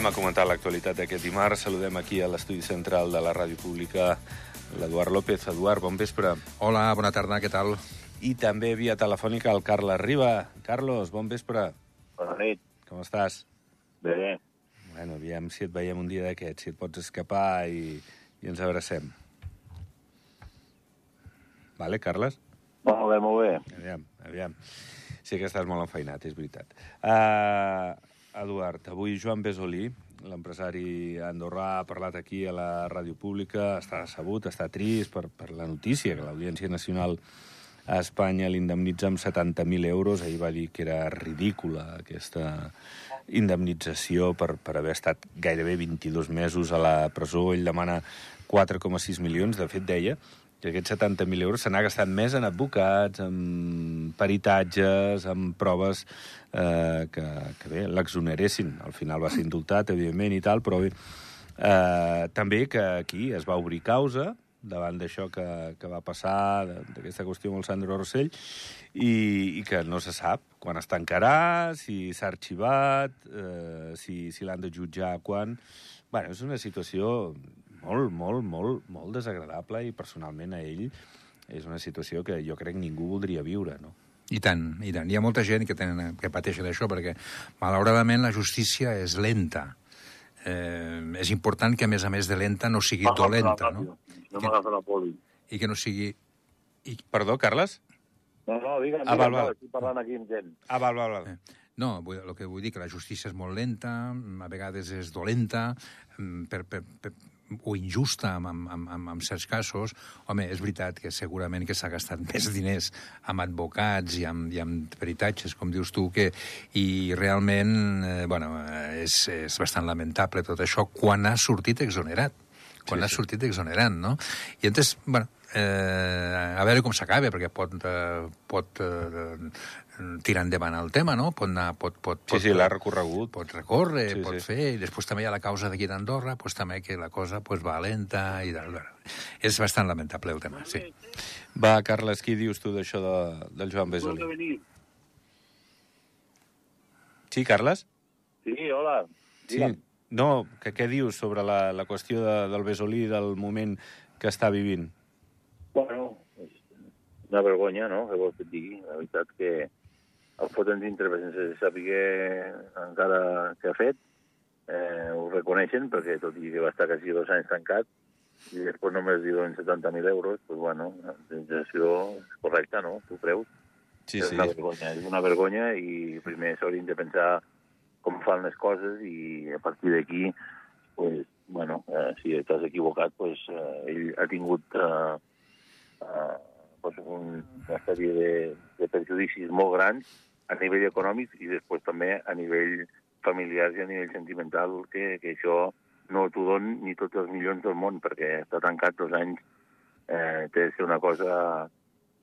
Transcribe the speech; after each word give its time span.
Anem 0.00 0.14
a 0.14 0.16
comentar 0.16 0.46
l'actualitat 0.48 0.96
d'aquest 0.96 1.26
dimarts. 1.26 1.66
Saludem 1.66 1.98
aquí 2.00 2.22
a 2.24 2.28
l'estudi 2.32 2.62
central 2.64 3.10
de 3.12 3.20
la 3.20 3.34
Ràdio 3.36 3.58
Pública 3.60 4.14
l'Eduard 4.80 5.12
López. 5.12 5.42
Eduard, 5.52 5.82
bon 5.84 5.98
vespre. 6.00 6.30
Hola, 6.64 6.86
bona 6.96 7.10
tarda, 7.12 7.36
què 7.36 7.50
tal? 7.52 7.74
I 8.24 8.30
també 8.40 8.70
via 8.80 8.96
telefònica 8.96 9.52
el 9.52 9.60
Carles 9.60 10.00
Riba. 10.00 10.30
Carlos, 10.64 11.12
bon 11.12 11.28
vespre. 11.28 11.66
Bona 12.16 12.38
nit. 12.40 12.64
Com 12.88 13.04
estàs? 13.04 13.42
Bé. 14.00 14.38
Bueno, 14.94 15.20
aviam 15.20 15.52
si 15.52 15.68
et 15.68 15.76
veiem 15.76 16.00
un 16.00 16.08
dia 16.08 16.24
d'aquests, 16.30 16.64
si 16.64 16.72
et 16.72 16.80
pots 16.80 17.04
escapar 17.04 17.68
i, 17.68 17.98
i 18.40 18.48
ens 18.48 18.64
abracem. 18.64 19.12
Vale, 21.76 22.00
Carles? 22.00 22.40
Molt 22.88 23.10
bé, 23.12 23.20
molt 23.20 23.42
bé. 23.44 23.56
Aviam, 23.82 24.08
aviam. 24.24 24.56
Sí 25.20 25.36
que 25.36 25.52
estàs 25.52 25.68
molt 25.68 25.84
enfeinat, 25.84 26.24
és 26.24 26.40
veritat. 26.40 26.72
Uh, 27.04 28.00
Eduard, 28.34 28.86
avui 28.88 29.16
Joan 29.18 29.42
Besolí, 29.42 29.88
l'empresari 30.22 31.18
andorrà, 31.24 31.80
ha 31.80 31.86
parlat 31.88 32.14
aquí 32.20 32.44
a 32.46 32.54
la 32.54 32.70
ràdio 32.92 33.16
pública, 33.18 33.78
està 33.80 34.04
decebut, 34.04 34.46
està 34.46 34.68
trist 34.70 35.10
per, 35.12 35.26
per 35.28 35.50
la 35.50 35.66
notícia 35.66 36.14
que 36.14 36.26
l'Audiència 36.26 36.70
Nacional 36.70 37.16
a 37.90 37.98
Espanya 37.98 38.50
l'indemnitza 38.52 39.08
amb 39.10 39.18
70.000 39.18 39.88
euros. 39.90 40.22
Ahir 40.22 40.38
va 40.38 40.52
dir 40.54 40.68
que 40.70 40.84
era 40.86 41.08
ridícula 41.10 41.96
aquesta 41.96 42.70
indemnització 43.26 44.32
per, 44.38 44.54
per 44.62 44.76
haver 44.78 44.94
estat 44.94 45.26
gairebé 45.34 45.74
22 45.80 46.30
mesos 46.30 46.70
a 46.70 46.78
la 46.78 46.94
presó. 47.14 47.48
Ell 47.54 47.66
demana 47.66 47.98
4,6 48.46 49.18
milions. 49.24 49.58
De 49.58 49.66
fet, 49.72 49.86
deia 49.88 50.18
que 50.60 50.70
aquests 50.70 50.94
70.000 50.96 51.46
euros 51.46 51.64
se 51.64 51.72
n'ha 51.72 51.82
gastat 51.84 52.10
més 52.10 52.36
en 52.36 52.44
advocats, 52.48 53.22
en 53.24 54.12
peritatges, 54.18 55.24
en 55.30 55.50
proves 55.58 56.04
eh, 56.52 57.08
que, 57.12 57.26
que 57.62 57.72
bé, 57.72 57.86
l'exoneressin. 57.88 58.76
Al 58.84 58.94
final 58.96 59.24
va 59.24 59.32
ser 59.32 59.44
indultat, 59.46 59.94
evidentment, 59.94 60.36
i 60.36 60.44
tal, 60.44 60.62
però 60.64 60.82
bé, 60.84 60.92
eh, 61.56 62.28
també 62.36 62.66
que 62.70 62.84
aquí 63.00 63.32
es 63.36 63.48
va 63.48 63.58
obrir 63.60 63.82
causa 63.86 64.34
davant 64.60 64.98
d'això 65.00 65.28
que, 65.32 65.46
que 65.80 65.88
va 65.88 66.02
passar, 66.04 66.66
d'aquesta 66.68 67.24
qüestió 67.24 67.50
amb 67.50 67.62
el 67.62 67.66
Sandro 67.66 67.96
Rossell, 67.96 68.30
i, 68.92 69.12
i 69.60 69.62
que 69.66 69.82
no 69.88 70.00
se 70.04 70.12
sap 70.12 70.42
quan 70.60 70.76
es 70.80 70.88
tancarà, 70.90 71.72
si 71.78 72.12
s'ha 72.16 72.28
arxivat, 72.28 73.16
eh, 73.30 73.92
si, 73.96 74.28
si 74.36 74.44
l'han 74.44 74.60
de 74.60 74.72
jutjar 74.74 75.16
quan... 75.24 75.56
Bueno, 76.10 76.32
és 76.34 76.40
una 76.42 76.58
situació 76.58 77.30
molt, 77.84 78.12
molt, 78.12 78.44
molt, 78.44 78.86
molt 78.92 79.16
desagradable 79.16 79.82
i 79.88 79.92
personalment 79.96 80.54
a 80.56 80.60
ell 80.62 80.86
és 81.50 81.66
una 81.66 81.80
situació 81.82 82.22
que 82.26 82.38
jo 82.46 82.56
crec 82.58 82.76
ningú 82.78 83.08
voldria 83.10 83.42
viure, 83.46 83.76
no? 83.82 83.92
I 84.30 84.38
tant, 84.38 84.76
i 84.86 84.92
tant. 84.94 85.10
Hi 85.10 85.16
ha 85.18 85.22
molta 85.24 85.42
gent 85.42 85.64
que, 85.66 85.74
tenen, 85.74 86.14
que 86.20 86.30
pateix 86.30 86.60
d'això, 86.62 86.86
perquè, 86.90 87.16
malauradament, 87.58 88.22
la 88.22 88.30
justícia 88.30 88.92
és 89.02 89.16
lenta. 89.18 89.64
Eh, 90.46 91.00
és 91.18 91.32
important 91.34 91.74
que, 91.76 91.88
a 91.88 91.90
més 91.90 92.04
a 92.06 92.10
més 92.14 92.28
de 92.30 92.38
lenta, 92.38 92.70
no 92.70 92.78
sigui 92.80 93.10
dolenta, 93.18 93.72
no? 93.74 93.96
No 94.30 94.42
m'agafa 94.44 94.70
la 94.70 94.80
poli. 94.86 95.10
I 95.50 95.58
que 95.58 95.66
no 95.66 95.74
sigui... 95.74 96.12
I... 96.86 96.94
Perdó, 97.10 97.34
Carles? 97.42 97.80
No, 98.46 98.60
no, 98.62 98.76
digue'm, 98.80 99.02
Ah, 99.02 99.16
digue'm, 99.16 99.18
val, 99.18 99.34
val. 99.34 99.50
estic 99.56 99.72
parlant 99.74 99.98
aquí 100.00 100.14
amb 100.20 100.30
gent. 100.30 100.54
Ah, 100.68 100.78
val, 100.78 100.94
val, 100.94 101.18
val. 101.18 101.26
Eh, 101.34 101.58
No, 101.80 102.02
vull, 102.04 102.18
el 102.20 102.34
que 102.36 102.44
vull 102.44 102.60
dir 102.60 102.72
que 102.74 102.80
la 102.82 102.90
justícia 102.92 103.30
és 103.30 103.34
molt 103.36 103.54
lenta, 103.56 103.90
a 104.12 104.48
vegades 104.52 104.90
és 104.92 105.10
dolenta, 105.14 105.70
mm, 106.18 106.42
per, 106.52 106.64
per, 106.68 106.82
per, 107.00 107.12
o 107.64 107.76
injusta 107.76 108.34
en, 108.36 108.46
en, 108.46 108.86
en, 108.94 109.08
en 109.14 109.22
certs 109.24 109.46
casos. 109.50 109.94
Home, 110.30 110.46
és 110.52 110.62
veritat 110.62 111.00
que 111.02 111.12
segurament 111.14 111.66
que 111.68 111.76
s'ha 111.76 111.90
gastat 111.92 112.22
més 112.30 112.50
diners 112.54 112.90
amb 113.30 113.44
advocats 113.46 114.18
i 114.20 114.26
amb, 114.28 114.50
i 114.54 114.62
amb 114.62 114.94
peritatges, 115.00 115.56
com 115.58 115.72
dius 115.72 115.92
tu, 115.94 116.08
que, 116.14 116.30
i 116.78 117.16
realment, 117.18 117.74
eh, 118.06 118.22
bueno, 118.30 118.52
és, 119.00 119.22
és 119.34 119.58
bastant 119.60 119.88
lamentable 119.88 120.44
tot 120.46 120.60
això 120.60 120.86
quan 120.92 121.26
ha 121.30 121.36
sortit 121.40 121.82
exonerat 121.86 122.46
quan 122.80 122.98
Sí, 122.98 123.02
sí, 123.02 123.04
ha 123.04 123.08
sí. 123.08 123.14
sortit 123.14 123.42
exonerant, 123.44 123.98
no? 124.00 124.16
I 124.62 124.66
entonces, 124.66 124.96
bueno, 125.04 125.28
eh, 125.54 126.54
a 126.56 126.64
veure 126.64 126.82
com 126.82 126.94
s'acaba, 126.96 127.30
perquè 127.32 127.50
pot, 127.52 127.74
eh, 127.84 128.26
pot 128.50 128.80
eh, 128.82 129.36
tirar 130.24 130.42
endavant 130.46 130.74
el 130.78 130.90
tema, 130.92 131.14
no? 131.16 131.30
Pot 131.32 131.48
anar, 131.50 131.74
pot, 131.78 131.96
pot, 131.98 132.20
Sí, 132.26 132.32
pot, 132.34 132.42
sí, 132.44 132.52
l'ha 132.54 132.68
recorregut. 132.68 133.30
pot 133.30 133.52
recórrer, 133.52 134.08
Sí, 134.10 134.16
sí, 134.16 134.22
pot 134.22 134.34
sí. 134.34 134.40
sí. 134.40 134.46
fer, 134.46 134.68
i 134.74 134.78
després 134.80 135.06
també 135.06 135.22
hi 135.22 135.26
ha 135.26 135.32
la 135.34 135.40
causa 135.40 135.68
d'aquí 135.70 135.86
d'Andorra, 135.90 136.36
pues, 136.36 136.54
també 136.54 136.80
que 136.82 136.96
la 136.96 137.10
cosa 137.10 137.40
pues, 137.40 137.64
va 137.64 137.78
lenta 137.80 138.44
i 138.44 138.52
tal. 138.52 138.78
És 139.40 139.58
bastant 139.60 139.86
lamentable 139.88 140.32
el 140.32 140.40
tema, 140.40 140.64
sí. 140.64 140.82
Va, 141.60 141.82
Carles, 141.82 142.22
qui 142.22 142.34
dius 142.38 142.60
tu 142.60 142.72
d'això 142.72 143.00
de, 143.04 143.48
del 143.58 143.70
Joan 143.72 143.90
Besolí? 143.90 144.22
venir? 144.24 144.60
Sí, 147.30 147.44
Carles? 147.44 147.86
Sí, 148.44 148.70
hola. 148.70 149.06
Sí. 149.48 149.60
No, 150.10 150.46
que 150.62 150.72
què 150.74 150.88
dius 150.90 151.14
sobre 151.20 151.42
la, 151.46 151.72
la 151.72 151.84
qüestió 151.86 152.24
de, 152.24 152.48
del 152.50 152.64
Besolí, 152.66 153.04
del 153.06 153.36
moment 153.38 153.76
que 154.18 154.26
està 154.30 154.48
vivint? 154.50 154.88
Bueno, 155.74 156.16
és 156.42 156.50
una 157.30 157.42
vergonya, 157.46 157.86
no?, 157.88 158.08
que 158.10 158.18
vols 158.18 158.34
que 158.34 158.42
et 158.42 158.50
digui. 158.50 158.80
La 158.88 158.96
veritat 158.98 159.30
que 159.38 159.52
el 160.40 160.48
foten 160.48 160.80
dintre 160.80 161.10
sense 161.12 161.46
saber 161.60 162.54
encara 162.80 163.20
què 163.60 163.70
ha 163.70 163.76
fet. 163.76 163.98
Eh, 164.70 165.10
ho 165.12 165.26
reconeixen, 165.32 165.88
perquè 165.92 166.16
tot 166.22 166.36
i 166.38 166.52
que 166.52 166.62
va 166.62 166.70
estar 166.70 166.86
quasi 166.88 167.12
dos 167.12 167.30
anys 167.34 167.48
tancat, 167.50 167.88
i 168.54 168.62
després 168.64 168.94
només 168.94 169.20
diuen 169.24 169.56
70.000 169.58 170.08
euros, 170.08 170.38
doncs, 170.46 170.60
bueno, 170.60 170.92
la 171.04 171.14
indemnització 171.16 171.90
és 172.20 172.36
correcta, 172.44 172.80
no?, 172.86 173.00
tu 173.08 173.18
creus? 173.20 173.48
Sí, 174.06 174.22
és 174.22 174.30
una 174.34 174.46
vergonya, 174.48 174.92
és 174.96 175.08
una 175.10 175.20
vergonya 175.22 175.66
i 175.76 176.20
primer 176.24 176.54
s'haurien 176.58 176.88
de 176.88 176.96
pensar 176.98 177.28
com 178.06 178.16
fan 178.24 178.46
les 178.46 178.56
coses 178.58 179.02
i 179.04 179.50
a 179.54 179.60
partir 179.62 179.92
d'aquí, 179.92 180.30
pues, 180.96 181.26
bueno, 181.50 181.82
eh, 181.90 182.14
si 182.22 182.38
t'has 182.46 182.64
equivocat, 182.70 183.12
pues, 183.18 183.42
eh, 183.52 183.92
ell 183.92 184.08
ha 184.16 184.26
tingut 184.30 184.78
eh, 184.78 185.18
eh, 186.06 186.34
pues, 186.80 186.96
un, 187.04 187.42
una 187.68 187.82
sèrie 187.84 188.16
de, 188.16 188.32
de 188.80 188.88
perjudicis 188.88 189.52
molt 189.52 189.76
grans 189.76 190.16
a 190.50 190.58
nivell 190.60 190.88
econòmic 190.88 191.36
i 191.38 191.50
després 191.50 191.84
també 191.86 192.16
a 192.18 192.34
nivell 192.34 192.84
familiar 193.24 193.70
i 193.76 193.84
a 193.84 193.88
nivell 193.88 194.12
sentimental, 194.14 194.80
que, 194.92 195.16
que 195.22 195.34
això 195.34 195.70
no 196.10 196.26
t'ho 196.34 196.46
don 196.48 196.70
ni 196.84 196.96
tots 196.98 197.16
els 197.22 197.30
milions 197.30 197.62
del 197.64 197.76
món, 197.78 198.00
perquè 198.02 198.40
està 198.42 198.60
tancat 198.64 198.96
dos 198.98 199.12
anys, 199.16 199.40
eh, 200.08 200.48
té 200.52 200.66
de 200.66 200.72
ser 200.74 200.86
una 200.86 200.98
cosa 201.02 201.32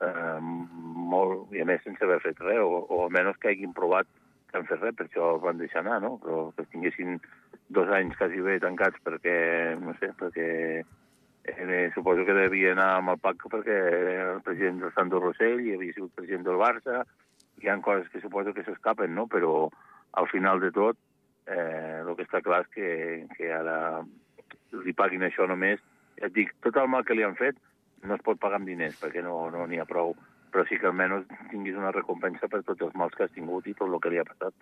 eh, 0.03 0.39
molt, 0.41 1.53
i 1.55 1.63
a 1.63 1.67
més 1.69 1.83
sense 1.85 2.03
haver 2.03 2.19
fet 2.25 2.41
res, 2.43 2.59
o, 2.59 2.83
o 2.83 3.03
almenys 3.05 3.39
que 3.41 3.53
hagin 3.53 3.75
provat 3.77 4.09
que 4.51 4.59
han 4.59 4.67
fet 4.67 4.83
res, 4.83 4.95
per 4.97 5.07
això 5.07 5.33
el 5.35 5.41
van 5.43 5.61
deixar 5.61 5.83
anar, 5.83 6.01
no? 6.03 6.15
Però 6.23 6.49
que 6.57 6.67
tinguessin 6.73 7.19
dos 7.75 7.89
anys 7.95 8.15
quasi 8.19 8.43
bé 8.43 8.57
tancats 8.63 8.99
perquè, 9.05 9.37
no 9.83 9.95
sé, 10.01 10.11
perquè 10.19 10.49
eh, 11.47 11.91
suposo 11.95 12.25
que 12.27 12.35
devia 12.35 12.73
anar 12.75 12.89
amb 12.97 13.15
el 13.15 13.23
PAC 13.23 13.47
perquè 13.51 13.77
era 13.87 14.33
el 14.35 14.43
president 14.43 14.83
del 14.83 14.93
Santo 14.95 15.19
Rossell 15.23 15.63
i 15.63 15.75
havia 15.75 15.95
sigut 15.95 16.15
president 16.15 16.47
del 16.47 16.59
Barça, 16.59 17.03
hi 17.61 17.69
ha 17.69 17.77
coses 17.81 18.09
que 18.13 18.21
suposo 18.21 18.53
que 18.53 18.63
s'escapen, 18.65 19.13
no? 19.15 19.27
Però 19.27 19.69
al 20.21 20.27
final 20.31 20.59
de 20.59 20.71
tot, 20.71 20.97
eh, 21.47 22.03
el 22.03 22.15
que 22.15 22.25
està 22.27 22.41
clar 22.45 22.63
és 22.65 22.71
que, 22.73 22.89
que 23.35 23.51
ara 23.53 23.77
li 24.85 24.93
paguin 24.93 25.25
això 25.27 25.47
només. 25.49 25.81
Et 26.17 26.33
dic, 26.33 26.53
tot 26.65 26.77
el 26.77 26.89
mal 26.91 27.05
que 27.05 27.17
li 27.17 27.25
han 27.25 27.37
fet 27.37 27.59
no 28.07 28.15
es 28.15 28.23
pot 28.25 28.39
pagar 28.39 28.61
amb 28.61 28.69
diners, 28.69 28.97
perquè 29.01 29.23
no 29.25 29.49
n'hi 29.49 29.77
no 29.77 29.83
ha 29.83 29.89
prou, 29.89 30.15
però 30.53 30.65
sí 30.67 30.77
que 30.79 30.89
almenys 30.89 31.27
tinguis 31.51 31.77
una 31.77 31.93
recompensa 31.95 32.49
per 32.51 32.63
tots 32.63 32.85
els 32.87 32.95
mals 32.95 33.15
que 33.17 33.25
has 33.25 33.33
tingut 33.35 33.67
i 33.67 33.75
tot 33.77 33.89
el 33.89 33.99
que 34.01 34.13
li 34.13 34.21
ha 34.21 34.27
passat. 34.27 34.53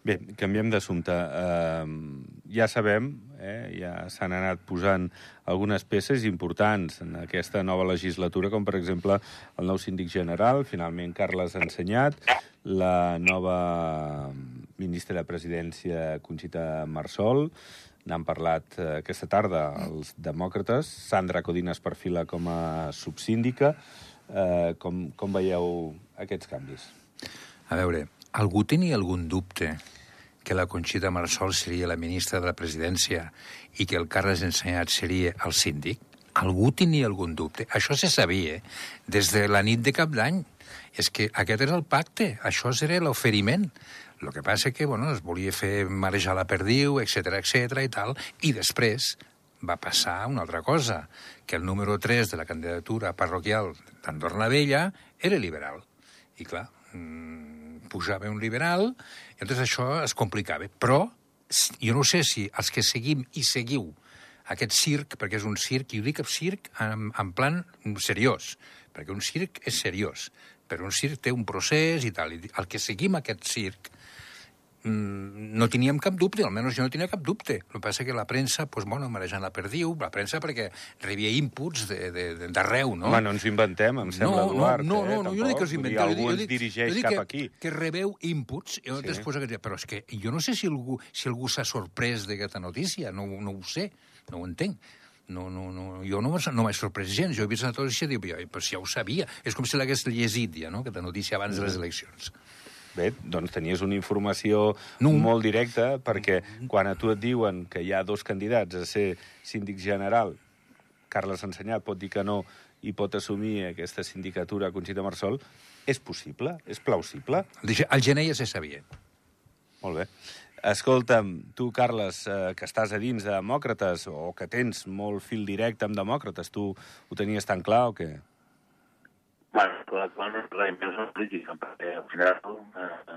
Bé, 0.00 0.16
canviem 0.40 0.70
d'assumpte. 0.72 1.12
Uh, 1.12 2.22
ja 2.48 2.66
sabem, 2.72 3.12
eh, 3.38 3.68
ja 3.78 3.92
s'han 4.08 4.32
anat 4.32 4.62
posant 4.66 5.10
algunes 5.44 5.84
peces 5.84 6.24
importants 6.24 7.02
en 7.04 7.18
aquesta 7.20 7.62
nova 7.62 7.84
legislatura, 7.84 8.50
com 8.50 8.64
per 8.64 8.78
exemple 8.78 9.18
el 9.60 9.68
nou 9.68 9.78
síndic 9.78 10.08
general, 10.12 10.64
finalment 10.64 11.12
Carles 11.16 11.54
ensenyat, 11.58 12.16
la 12.64 13.18
nova 13.20 14.32
ministra 14.80 15.20
de 15.20 15.26
Presidència 15.28 16.18
Conxita 16.24 16.86
Marsol, 16.88 17.50
n'han 18.08 18.24
parlat 18.24 18.78
eh, 18.78 18.88
aquesta 19.00 19.28
tarda 19.30 19.66
els 19.86 20.14
demòcrates, 20.16 20.88
Sandra 21.10 21.44
Codina 21.44 21.76
es 21.76 21.82
perfila 21.84 22.24
com 22.26 22.48
a 22.48 22.62
subsíndica. 22.96 23.74
Eh, 24.30 24.72
com, 24.78 25.08
com 25.18 25.34
veieu 25.34 25.92
aquests 26.22 26.48
canvis? 26.50 26.86
A 27.70 27.76
veure, 27.78 28.06
algú 28.32 28.64
tenia 28.64 28.94
algun 28.96 29.28
dubte 29.28 29.76
que 30.44 30.54
la 30.54 30.66
Conxita 30.66 31.10
Marsol 31.10 31.54
seria 31.54 31.88
la 31.90 31.96
ministra 31.96 32.40
de 32.40 32.48
la 32.48 32.56
presidència 32.56 33.30
i 33.78 33.86
que 33.86 33.98
el 33.98 34.08
Carles 34.08 34.42
Ensenyat 34.46 34.90
seria 34.90 35.34
el 35.44 35.52
síndic? 35.52 36.00
Algú 36.40 36.70
tenia 36.72 37.08
algun 37.10 37.34
dubte? 37.36 37.66
Això 37.74 37.96
se 37.98 38.08
sabia 38.08 38.60
des 39.06 39.32
de 39.34 39.46
la 39.48 39.62
nit 39.66 39.82
de 39.82 39.92
cap 39.92 40.12
d'any. 40.14 40.44
És 40.96 41.10
que 41.10 41.28
aquest 41.34 41.62
era 41.66 41.76
el 41.76 41.84
pacte, 41.84 42.38
això 42.42 42.72
era 42.82 43.00
l'oferiment. 43.02 43.66
El 44.20 44.32
que 44.32 44.42
passa 44.42 44.70
que, 44.70 44.86
bueno, 44.86 45.10
es 45.12 45.22
volia 45.22 45.52
fer 45.52 45.88
marejar 45.88 46.34
la 46.36 46.46
perdiu, 46.46 47.00
etc 47.00 47.40
etc 47.40 47.84
i 47.84 47.88
tal, 47.88 48.16
i 48.42 48.52
després 48.52 49.16
va 49.66 49.76
passar 49.76 50.26
una 50.28 50.42
altra 50.42 50.62
cosa, 50.62 51.08
que 51.46 51.56
el 51.56 51.64
número 51.64 51.98
3 51.98 52.30
de 52.30 52.36
la 52.36 52.46
candidatura 52.46 53.14
parroquial 53.14 53.72
d'Andorra 54.04 54.38
la 54.44 54.48
Vella 54.48 54.82
era 55.18 55.38
liberal. 55.38 55.82
I 56.38 56.44
clar, 56.44 56.68
mm, 56.92 57.69
pujava 57.90 58.30
un 58.30 58.40
liberal, 58.42 58.92
i 59.36 59.42
entonces 59.42 59.66
això 59.66 60.00
es 60.04 60.14
complicava. 60.14 60.68
Però 60.80 61.02
jo 61.82 61.96
no 61.96 62.04
sé 62.06 62.22
si 62.24 62.46
els 62.56 62.70
que 62.70 62.84
seguim 62.86 63.24
i 63.34 63.44
seguiu 63.46 63.90
aquest 64.54 64.74
circ, 64.74 65.16
perquè 65.18 65.38
és 65.38 65.46
un 65.46 65.58
circ, 65.60 65.94
i 65.94 66.00
ho 66.00 66.06
dic 66.06 66.22
circ 66.26 66.70
en, 66.82 67.10
en 67.18 67.32
plan 67.36 67.62
seriós, 68.02 68.56
perquè 68.94 69.14
un 69.14 69.22
circ 69.22 69.60
és 69.66 69.78
seriós, 69.82 70.30
però 70.70 70.86
un 70.86 70.94
circ 70.94 71.20
té 71.22 71.34
un 71.34 71.44
procés 71.46 72.06
i 72.06 72.12
tal. 72.14 72.34
I 72.34 72.50
el 72.58 72.70
que 72.70 72.78
seguim 72.82 73.18
aquest 73.18 73.46
circ 73.46 73.90
no 74.84 75.68
teníem 75.68 75.98
cap 76.00 76.14
dubte, 76.16 76.42
almenys 76.42 76.74
jo 76.76 76.82
no 76.82 76.90
tenia 76.90 77.08
cap 77.08 77.20
dubte. 77.20 77.58
El 77.60 77.72
que 77.74 77.80
passa 77.80 78.04
que 78.04 78.14
la 78.16 78.26
premsa, 78.26 78.66
pues, 78.66 78.86
bueno, 78.86 79.10
marejant 79.10 79.42
la 79.42 79.50
perdiu, 79.52 79.94
la 80.00 80.10
premsa 80.10 80.40
perquè 80.40 80.70
rebia 81.02 81.28
inputs 81.30 81.86
de- 81.88 82.10
de- 82.10 82.34
de- 82.36 82.48
d'arreu, 82.48 82.96
no? 82.96 83.06
Home, 83.06 83.20
no 83.20 83.30
ens 83.30 83.44
inventem, 83.44 83.98
em 83.98 84.10
sembla, 84.12 84.36
no, 84.46 84.52
Eduard. 84.52 84.84
no, 84.84 85.04
eh, 85.04 85.08
no, 85.16 85.22
no, 85.22 85.34
jo 85.34 85.42
no 85.42 85.48
dic 85.48 85.58
que 85.58 85.66
dir, 85.66 85.74
inventeu. 85.74 86.02
Algú 86.06 86.30
ens 86.30 86.46
dirigeix 86.48 86.88
jo 86.88 86.94
dic 86.94 87.02
cap 87.04 87.12
que, 87.12 87.18
aquí. 87.20 87.50
Que 87.60 87.70
rebeu 87.70 88.16
inputs, 88.22 88.78
i 88.78 88.90
Sí. 89.14 89.20
posa 89.22 89.40
que... 89.40 89.58
Però 89.60 89.74
és 89.74 89.84
que 89.84 90.04
jo 90.08 90.30
no 90.32 90.40
sé 90.40 90.54
si 90.54 90.66
algú, 90.66 90.98
si 91.12 91.28
algú 91.28 91.48
s'ha 91.48 91.64
sorprès 91.64 92.26
d'aquesta 92.26 92.58
notícia, 92.58 93.12
no, 93.12 93.26
no 93.26 93.50
ho 93.50 93.62
sé, 93.62 93.92
no 94.30 94.38
ho 94.38 94.46
entenc. 94.46 94.78
No, 95.28 95.48
no, 95.48 95.70
no, 95.70 96.02
jo 96.02 96.20
no, 96.20 96.30
no 96.52 96.62
m'he 96.64 96.72
sorprès 96.72 97.08
gens. 97.14 97.36
Jo 97.36 97.44
he 97.44 97.46
vist 97.46 97.62
la 97.62 97.70
notícia 97.70 98.04
i 98.06 98.08
dic, 98.08 98.24
"Ja, 98.26 98.36
però 98.50 98.60
si 98.60 98.70
ja 98.74 98.78
ho 98.80 98.86
sabia. 98.86 99.26
És 99.44 99.54
com 99.54 99.64
si 99.64 99.76
l'hagués 99.76 100.04
llegit 100.06 100.56
ja, 100.56 100.70
no?, 100.70 100.80
aquesta 100.80 101.00
notícia 101.02 101.36
abans 101.36 101.54
de 101.56 101.62
les 101.62 101.76
eleccions. 101.76 102.32
Bé, 102.96 103.12
doncs 103.22 103.52
tenies 103.54 103.82
una 103.86 103.94
informació 103.94 104.74
No. 105.00 105.12
molt 105.12 105.42
directa, 105.46 105.98
perquè 106.02 106.42
quan 106.68 106.88
a 106.90 106.96
tu 106.98 107.10
et 107.12 107.20
diuen 107.22 107.66
que 107.70 107.82
hi 107.82 107.92
ha 107.92 108.02
dos 108.02 108.24
candidats 108.24 108.74
a 108.74 108.84
ser 108.86 109.16
síndic 109.46 109.78
general, 109.78 110.36
Carles 111.08 111.42
Ensenyat 111.44 111.82
pot 111.84 111.98
dir 111.98 112.10
que 112.10 112.24
no 112.24 112.44
i 112.82 112.92
pot 112.92 113.14
assumir 113.14 113.66
aquesta 113.66 114.02
sindicatura 114.06 114.68
a 114.68 114.72
Conxita 114.72 115.02
Marsol, 115.02 115.40
és 115.86 115.98
possible? 115.98 116.56
És 116.66 116.80
plausible? 116.80 117.44
Al 117.88 118.00
gener 118.02 118.26
ja 118.28 118.34
se 118.34 118.46
sabia. 118.46 118.82
Molt 119.82 119.96
bé. 119.98 120.06
Escolta'm, 120.62 121.54
tu, 121.56 121.70
Carles, 121.72 122.26
eh, 122.28 122.52
que 122.54 122.66
estàs 122.66 122.92
a 122.92 122.98
dins 123.00 123.24
de 123.24 123.30
Demòcrates, 123.32 124.06
o 124.12 124.34
que 124.36 124.46
tens 124.46 124.86
molt 124.86 125.22
fil 125.24 125.46
directe 125.48 125.86
amb 125.86 125.96
Demòcrates, 125.96 126.50
tu 126.52 126.74
ho 126.74 127.16
tenies 127.16 127.46
tan 127.48 127.62
clar 127.62 127.86
o 127.88 127.94
què? 127.96 128.20
Bueno, 129.60 129.84
clar, 129.84 130.08
clar, 130.16 130.30
no 130.32 130.40
més 130.56 130.94
una 130.94 131.10
política, 131.12 131.52
perquè 131.60 131.90
al 131.98 132.06
final 132.08 132.54
eh, 132.80 133.16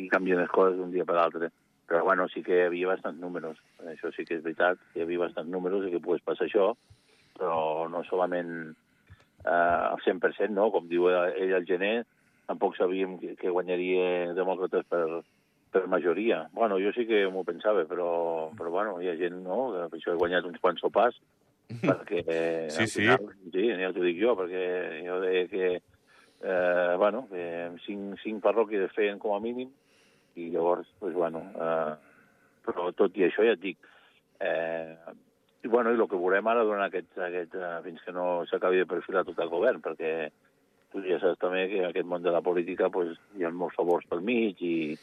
hi 0.00 0.06
canvien 0.08 0.38
les 0.40 0.48
coses 0.48 0.78
d'un 0.78 0.94
dia 0.94 1.04
per 1.04 1.18
l'altre. 1.18 1.50
Però, 1.84 2.00
bueno, 2.06 2.24
sí 2.32 2.40
que 2.46 2.56
hi 2.56 2.62
havia 2.70 2.88
bastants 2.88 3.20
números. 3.20 3.58
Això 3.90 4.08
sí 4.14 4.24
que 4.24 4.38
és 4.38 4.44
veritat, 4.46 4.80
hi 4.96 5.02
havia 5.04 5.20
bastants 5.26 5.52
números 5.52 5.84
i 5.84 5.92
que 5.92 6.00
pogués 6.00 6.24
passar 6.24 6.46
això, 6.46 6.70
però 7.36 7.58
no 7.92 8.00
solament 8.08 8.54
eh, 8.70 9.52
al 9.52 10.00
100%, 10.06 10.56
no? 10.56 10.70
Com 10.72 10.88
diu 10.88 11.10
ell 11.12 11.52
al 11.58 11.68
gener, 11.68 12.06
tampoc 12.48 12.80
sabíem 12.80 13.18
que, 13.20 13.34
que 13.36 13.52
guanyaria 13.52 14.32
demòcrates 14.40 14.88
per, 14.88 15.04
per 15.68 15.84
majoria. 15.92 16.46
Bueno, 16.56 16.80
jo 16.80 16.96
sí 16.96 17.04
que 17.10 17.26
m'ho 17.28 17.44
pensava, 17.44 17.84
però, 17.90 18.08
però 18.56 18.72
bueno, 18.72 18.96
hi 19.04 19.12
ha 19.12 19.18
gent, 19.20 19.42
no?, 19.44 19.66
que 19.92 20.00
això 20.00 20.16
he 20.16 20.22
guanyat 20.24 20.48
uns 20.48 20.64
quants 20.64 20.80
sopars, 20.80 21.20
perquè... 21.90 22.22
Eh, 22.26 22.68
Sí, 22.70 22.82
al 22.82 22.88
sí. 22.88 23.00
Final, 23.02 23.28
sí, 23.52 23.66
ja 23.80 23.92
t'ho 23.92 24.04
dic 24.04 24.20
jo, 24.20 24.34
perquè 24.38 24.64
jo 25.06 25.18
deia 25.22 25.48
que, 25.50 25.70
eh, 26.44 26.94
bueno, 27.00 27.26
que 27.30 27.44
cinc, 27.86 28.18
cinc 28.22 28.42
parròquies 28.44 28.92
feien 28.96 29.18
com 29.22 29.36
a 29.36 29.40
mínim, 29.42 29.70
i 30.36 30.48
llavors, 30.50 30.88
pues, 30.98 31.14
bueno, 31.14 31.44
eh, 31.54 31.92
però 32.64 32.88
tot 32.96 33.16
i 33.18 33.26
això 33.28 33.44
ja 33.46 33.54
et 33.54 33.62
dic, 33.62 33.78
eh, 34.40 34.96
i, 35.64 35.68
bueno, 35.68 35.92
i 35.92 35.98
el 36.00 36.08
que 36.08 36.18
veurem 36.20 36.48
ara 36.50 36.64
durant 36.66 36.84
aquest, 36.84 37.12
aquest, 37.18 37.54
eh, 37.54 37.76
fins 37.84 38.02
que 38.04 38.12
no 38.12 38.44
s'acabi 38.50 38.82
de 38.82 38.88
perfilar 38.90 39.24
tot 39.24 39.38
el 39.40 39.52
govern, 39.52 39.80
perquè 39.84 40.14
tu 40.92 41.02
ja 41.06 41.18
saps 41.22 41.40
també 41.42 41.66
que 41.70 41.80
en 41.82 41.90
aquest 41.90 42.06
món 42.06 42.22
de 42.22 42.32
la 42.34 42.42
política 42.44 42.90
pues, 42.92 43.16
hi 43.38 43.44
ha 43.44 43.50
molts 43.50 43.76
favors 43.78 44.06
pel 44.10 44.20
mig 44.26 44.60
i, 44.62 44.94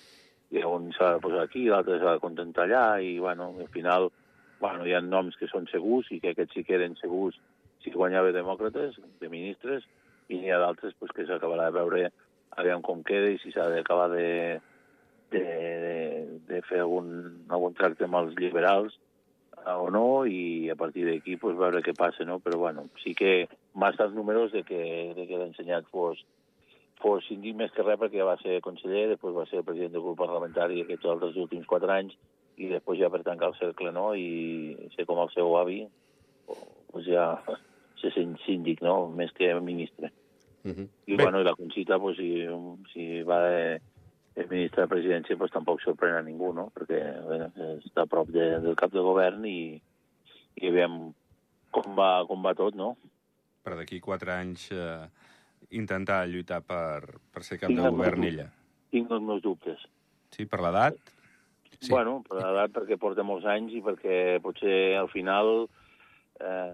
i 0.52 0.64
un 0.68 0.92
s'ha 0.96 1.16
de 1.16 1.24
posar 1.24 1.46
aquí, 1.46 1.66
l'altre 1.68 1.98
s'ha 2.00 2.18
de 2.18 2.24
contentar 2.24 2.68
allà, 2.68 2.86
i 3.04 3.18
bueno, 3.20 3.54
al 3.60 3.72
final 3.74 4.12
bueno, 4.62 4.86
hi 4.86 4.94
ha 4.96 5.02
noms 5.02 5.36
que 5.40 5.50
són 5.50 5.68
segurs 5.72 6.08
i 6.14 6.22
que 6.24 6.32
aquests 6.36 6.56
sí 6.56 6.64
que 6.64 6.78
eren 6.78 6.96
segurs 7.02 7.38
si 7.82 7.92
guanyava 7.92 8.32
demòcrates, 8.36 8.98
de 9.20 9.30
ministres, 9.30 9.86
i 10.30 10.40
n'hi 10.40 10.52
ha 10.54 10.60
d'altres 10.62 10.94
pues, 11.00 11.12
que 11.16 11.26
s'acabarà 11.28 11.70
de 11.70 11.78
veure 11.80 12.02
aviam 12.62 12.84
com 12.86 13.04
queda 13.08 13.32
i 13.32 13.40
si 13.42 13.52
s'ha 13.54 13.68
d'acabar 13.72 14.10
de, 14.14 14.60
de, 15.32 15.42
de, 15.86 15.96
de 16.50 16.60
fer 16.68 16.82
algun, 16.84 17.10
algun 17.50 17.76
tracte 17.78 18.06
amb 18.08 18.20
els 18.22 18.36
liberals 18.40 18.98
eh, 19.66 19.74
o 19.74 19.90
no, 19.94 20.26
i 20.28 20.70
a 20.72 20.78
partir 20.80 21.08
d'aquí 21.08 21.38
pues, 21.42 21.58
veure 21.60 21.84
què 21.86 21.96
passa, 21.98 22.28
no? 22.28 22.40
Però 22.44 22.60
bueno, 22.62 22.88
sí 23.04 23.16
que 23.18 23.48
massa 23.74 24.08
els 24.08 24.16
números 24.18 24.54
de 24.56 24.64
que, 24.68 24.84
de 25.18 25.28
que 25.28 25.40
l'ensenyat 25.40 25.88
fos, 25.96 26.22
fos 27.02 27.26
síndic 27.28 27.58
més 27.58 27.74
que 27.76 27.86
res 27.88 28.00
perquè 28.00 28.22
ja 28.22 28.30
va 28.30 28.38
ser 28.44 28.62
conseller, 28.66 29.08
després 29.14 29.36
va 29.38 29.48
ser 29.50 29.66
president 29.68 29.96
del 29.96 30.06
grup 30.06 30.20
parlamentari 30.22 30.84
aquests 30.84 31.10
altres 31.16 31.40
últims 31.40 31.68
quatre 31.70 31.96
anys, 31.98 32.20
i 32.62 32.70
després 32.70 33.00
ja 33.02 33.10
per 33.10 33.24
tancar 33.26 33.52
el 33.52 33.60
cercle, 33.60 33.92
no?, 33.96 34.12
i 34.16 34.90
ser 34.96 35.08
com 35.10 35.22
el 35.24 35.32
seu 35.34 35.56
avi, 35.58 35.82
pues 36.92 37.08
ja 37.08 37.26
ser 38.02 38.12
síndic, 38.46 38.84
no?, 38.86 39.08
més 39.10 39.34
que 39.38 39.54
ministre. 39.60 40.12
Uh 40.64 40.72
-huh. 40.72 40.88
I, 41.08 41.16
Bé, 41.16 41.24
bueno, 41.24 41.42
i 41.42 41.44
la 41.44 41.56
Conxita, 41.56 41.98
pues, 42.00 42.18
si, 42.18 42.46
si 42.94 43.24
va 43.24 43.40
de, 43.50 43.82
de 44.36 44.48
ministre 44.48 44.84
de 44.84 44.88
presidència, 44.88 45.38
pues, 45.38 45.52
tampoc 45.52 45.82
sorprèn 45.82 46.16
a 46.16 46.22
ningú, 46.22 46.54
no?, 46.54 46.72
perquè 46.76 47.02
bé, 47.30 47.38
està 47.86 48.04
a 48.04 48.12
prop 48.12 48.28
de, 48.30 48.60
del 48.60 48.76
cap 48.76 48.92
de 48.92 49.02
govern 49.02 49.46
i, 49.46 49.82
i 50.56 50.70
veiem 50.70 51.14
com 51.72 51.96
va, 51.96 52.26
com 52.28 52.44
va 52.44 52.54
tot, 52.54 52.76
no? 52.76 52.98
per 53.64 53.78
d'aquí 53.78 54.02
quatre 54.02 54.34
anys 54.34 54.68
eh, 54.74 55.06
intentar 55.78 56.24
lluitar 56.30 56.62
per, 56.66 57.22
per 57.32 57.44
ser 57.46 57.60
cap 57.62 57.72
Tinc 57.72 57.82
de 57.82 57.94
govern 57.94 58.28
ella. 58.28 58.48
Tinc 58.92 59.12
els 59.14 59.24
meus 59.24 59.42
dubtes. 59.46 59.84
Sí, 60.34 60.48
per 60.50 60.62
l'edat? 60.64 60.98
Sí. 61.82 61.90
Bueno, 61.90 62.20
per 62.28 62.38
l'edat, 62.38 62.74
perquè 62.76 62.98
porta 63.02 63.24
molts 63.26 63.48
anys 63.50 63.74
i 63.74 63.80
perquè 63.82 64.38
potser 64.44 65.00
al 65.00 65.08
final, 65.10 65.64
eh, 66.38 66.74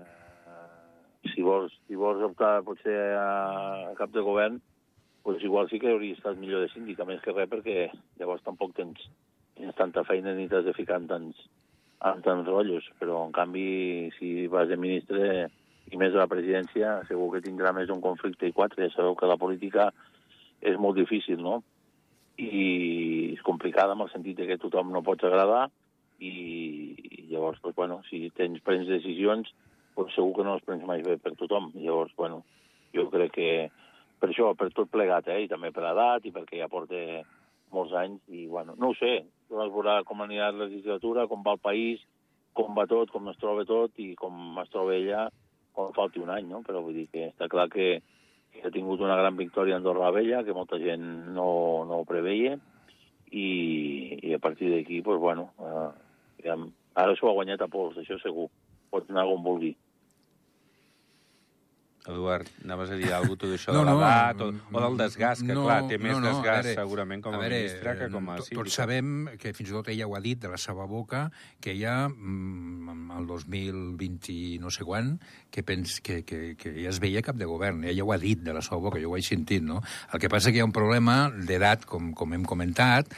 si, 1.31 1.45
vols, 1.45 1.71
si 1.87 1.95
vols 1.95 2.25
optar 2.27 2.57
potser 2.67 2.97
a, 3.15 3.29
a 3.87 3.93
cap 3.95 4.11
de 4.11 4.23
govern, 4.25 4.57
pues 5.23 5.43
igual 5.43 5.69
sí 5.71 5.79
que 5.79 5.93
hauria 5.93 6.15
estat 6.15 6.35
millor 6.39 6.65
de 6.65 6.73
síndic, 6.73 6.99
a 6.99 7.07
més 7.07 7.23
que 7.23 7.31
res, 7.31 7.47
perquè 7.51 7.87
llavors 8.19 8.43
tampoc 8.43 8.75
tens, 8.75 9.07
tens 9.55 9.79
tanta 9.79 10.03
feina 10.07 10.35
ni 10.35 10.49
t'has 10.51 10.67
de 10.67 10.75
ficar 10.75 10.99
en 10.99 11.07
tants, 11.07 11.39
en 12.11 12.21
tants 12.27 12.47
rotllos. 12.47 12.91
Però, 12.99 13.23
en 13.27 13.31
canvi, 13.35 14.11
si 14.19 14.47
vas 14.51 14.67
de 14.67 14.79
ministre 14.79 15.47
i 15.91 15.99
més 15.99 16.11
de 16.11 16.19
la 16.19 16.27
presidència, 16.31 16.97
segur 17.07 17.31
que 17.33 17.43
tindrà 17.47 17.71
més 17.75 17.87
d'un 17.87 18.03
conflicte 18.03 18.47
i 18.47 18.55
quatre. 18.55 18.83
Ja 18.87 18.95
sabeu 18.95 19.15
que 19.15 19.31
la 19.31 19.39
política 19.39 19.89
és 20.59 20.75
molt 20.79 20.99
difícil, 20.99 21.39
no? 21.43 21.61
I 22.37 23.33
és 23.33 23.41
complicada 23.45 23.95
en 23.97 24.03
el 24.05 24.11
sentit 24.13 24.39
que 24.45 24.59
tothom 24.61 24.91
no 24.93 25.03
pots 25.05 25.25
agradar 25.25 25.67
i, 26.19 26.31
i 26.31 27.25
llavors, 27.31 27.59
doncs, 27.63 27.75
bueno, 27.77 28.01
si 28.09 28.27
tens 28.37 28.61
prens 28.65 28.87
decisions, 28.89 29.49
doncs 29.97 30.13
segur 30.15 30.35
que 30.37 30.45
no 30.45 30.57
les 30.57 30.65
prens 30.65 30.85
mai 30.85 31.03
bé 31.05 31.17
per 31.21 31.33
tothom. 31.37 31.71
Llavors, 31.75 32.13
bueno, 32.17 32.43
jo 32.93 33.07
crec 33.13 33.33
que 33.37 33.49
per 34.21 34.29
això, 34.29 34.51
per 34.57 34.69
tot 34.73 34.89
plegat, 34.93 35.29
eh, 35.33 35.43
i 35.45 35.49
també 35.49 35.71
per 35.73 35.83
l'edat 35.85 36.25
i 36.25 36.33
perquè 36.33 36.61
ja 36.61 36.69
porta 36.69 37.01
molts 37.73 37.93
anys 37.97 38.21
i, 38.29 38.45
bueno, 38.47 38.77
no 38.77 38.91
ho 38.91 38.97
sé, 38.97 39.17
es 39.25 39.73
veurà 39.73 39.99
com 40.07 40.21
anirà 40.23 40.51
la 40.51 40.65
legislatura, 40.65 41.27
com 41.27 41.43
va 41.45 41.57
el 41.57 41.63
país, 41.63 42.01
com 42.57 42.77
va 42.77 42.87
tot, 42.89 43.11
com 43.13 43.27
es 43.29 43.37
troba 43.41 43.65
tot 43.69 43.99
i 44.01 44.13
com 44.17 44.57
es 44.61 44.69
troba 44.73 44.95
ella 44.95 45.27
quan 45.77 45.93
falti 45.93 46.23
un 46.23 46.31
any, 46.33 46.47
no? 46.49 46.63
Però 46.65 46.81
vull 46.81 46.95
dir 46.97 47.05
que 47.11 47.27
està 47.29 47.49
clar 47.51 47.67
que 47.69 47.99
ha 48.63 48.71
tingut 48.73 49.01
una 49.03 49.17
gran 49.19 49.37
victòria 49.37 49.75
a 49.75 49.81
Andorra 49.81 50.07
la 50.07 50.15
Vella, 50.15 50.43
que 50.43 50.55
molta 50.55 50.79
gent 50.81 51.03
no, 51.35 51.49
no 51.89 52.01
ho 52.01 52.05
preveia, 52.07 52.57
i, 53.31 53.47
i 54.23 54.33
a 54.33 54.39
partir 54.39 54.71
d'aquí, 54.71 55.01
doncs, 55.05 55.21
bueno, 55.21 55.49
eh, 55.59 56.55
ara 56.95 57.15
s'ho 57.17 57.29
ha 57.29 57.35
guanyat 57.37 57.63
a 57.63 57.69
pols, 57.71 57.97
això 58.01 58.19
segur. 58.23 58.47
Pot 58.93 59.09
anar 59.11 59.25
on 59.27 59.43
vulgui. 59.43 59.73
Eduard, 62.07 62.47
anaves 62.63 62.91
a 62.93 62.97
dir 62.99 63.09
alguna 63.11 63.35
cosa 63.35 63.51
d'això 63.51 63.73
No, 63.75 63.81
de 63.83 63.91
no, 63.91 63.95
l'edat 63.99 64.43
o, 64.45 64.47
o 64.71 64.83
del 64.83 64.97
desgast, 65.01 65.43
que 65.43 65.55
no, 65.57 65.65
clar, 65.67 65.79
té 65.89 65.97
més 65.99 66.15
no, 66.15 66.21
no, 66.23 66.29
desgast 66.29 66.69
veure, 66.69 66.75
segurament 66.79 67.23
com 67.25 67.35
a, 67.35 67.41
veure, 67.41 67.59
ministre 67.59 67.95
que 67.99 68.09
com 68.13 68.29
a 68.31 68.37
síndic. 68.39 68.59
Tots 68.61 68.77
sabem 68.79 69.11
que 69.41 69.51
fins 69.57 69.73
i 69.73 69.75
tot 69.75 69.89
ella 69.91 70.07
ho 70.07 70.15
ha 70.15 70.21
dit 70.23 70.39
de 70.39 70.51
la 70.51 70.59
seva 70.61 70.87
boca, 70.87 71.25
que 71.63 71.75
ja 71.75 71.97
mm, 72.07 73.09
el 73.17 73.27
2020 73.27 74.31
i 74.31 74.55
no 74.63 74.71
sé 74.71 74.87
quan, 74.87 75.17
que, 75.51 75.63
pens, 75.67 75.97
que, 76.05 76.21
que, 76.27 76.55
que 76.59 76.73
ja 76.77 76.93
es 76.93 77.01
veia 77.03 77.23
cap 77.25 77.35
de 77.39 77.49
govern. 77.49 77.83
Ella 77.87 78.05
ho 78.05 78.13
ha 78.15 78.19
dit 78.21 78.39
de 78.45 78.55
la 78.55 78.63
seva 78.63 78.79
boca, 78.87 79.01
jo 79.03 79.11
ho 79.11 79.19
he 79.19 79.23
sentit, 79.25 79.65
no? 79.65 79.81
El 80.13 80.23
que 80.23 80.31
passa 80.31 80.53
que 80.53 80.61
hi 80.61 80.63
ha 80.63 80.69
un 80.69 80.75
problema 80.75 81.17
d'edat, 81.31 81.83
com, 81.89 82.13
com 82.15 82.35
hem 82.37 82.47
comentat, 82.47 83.11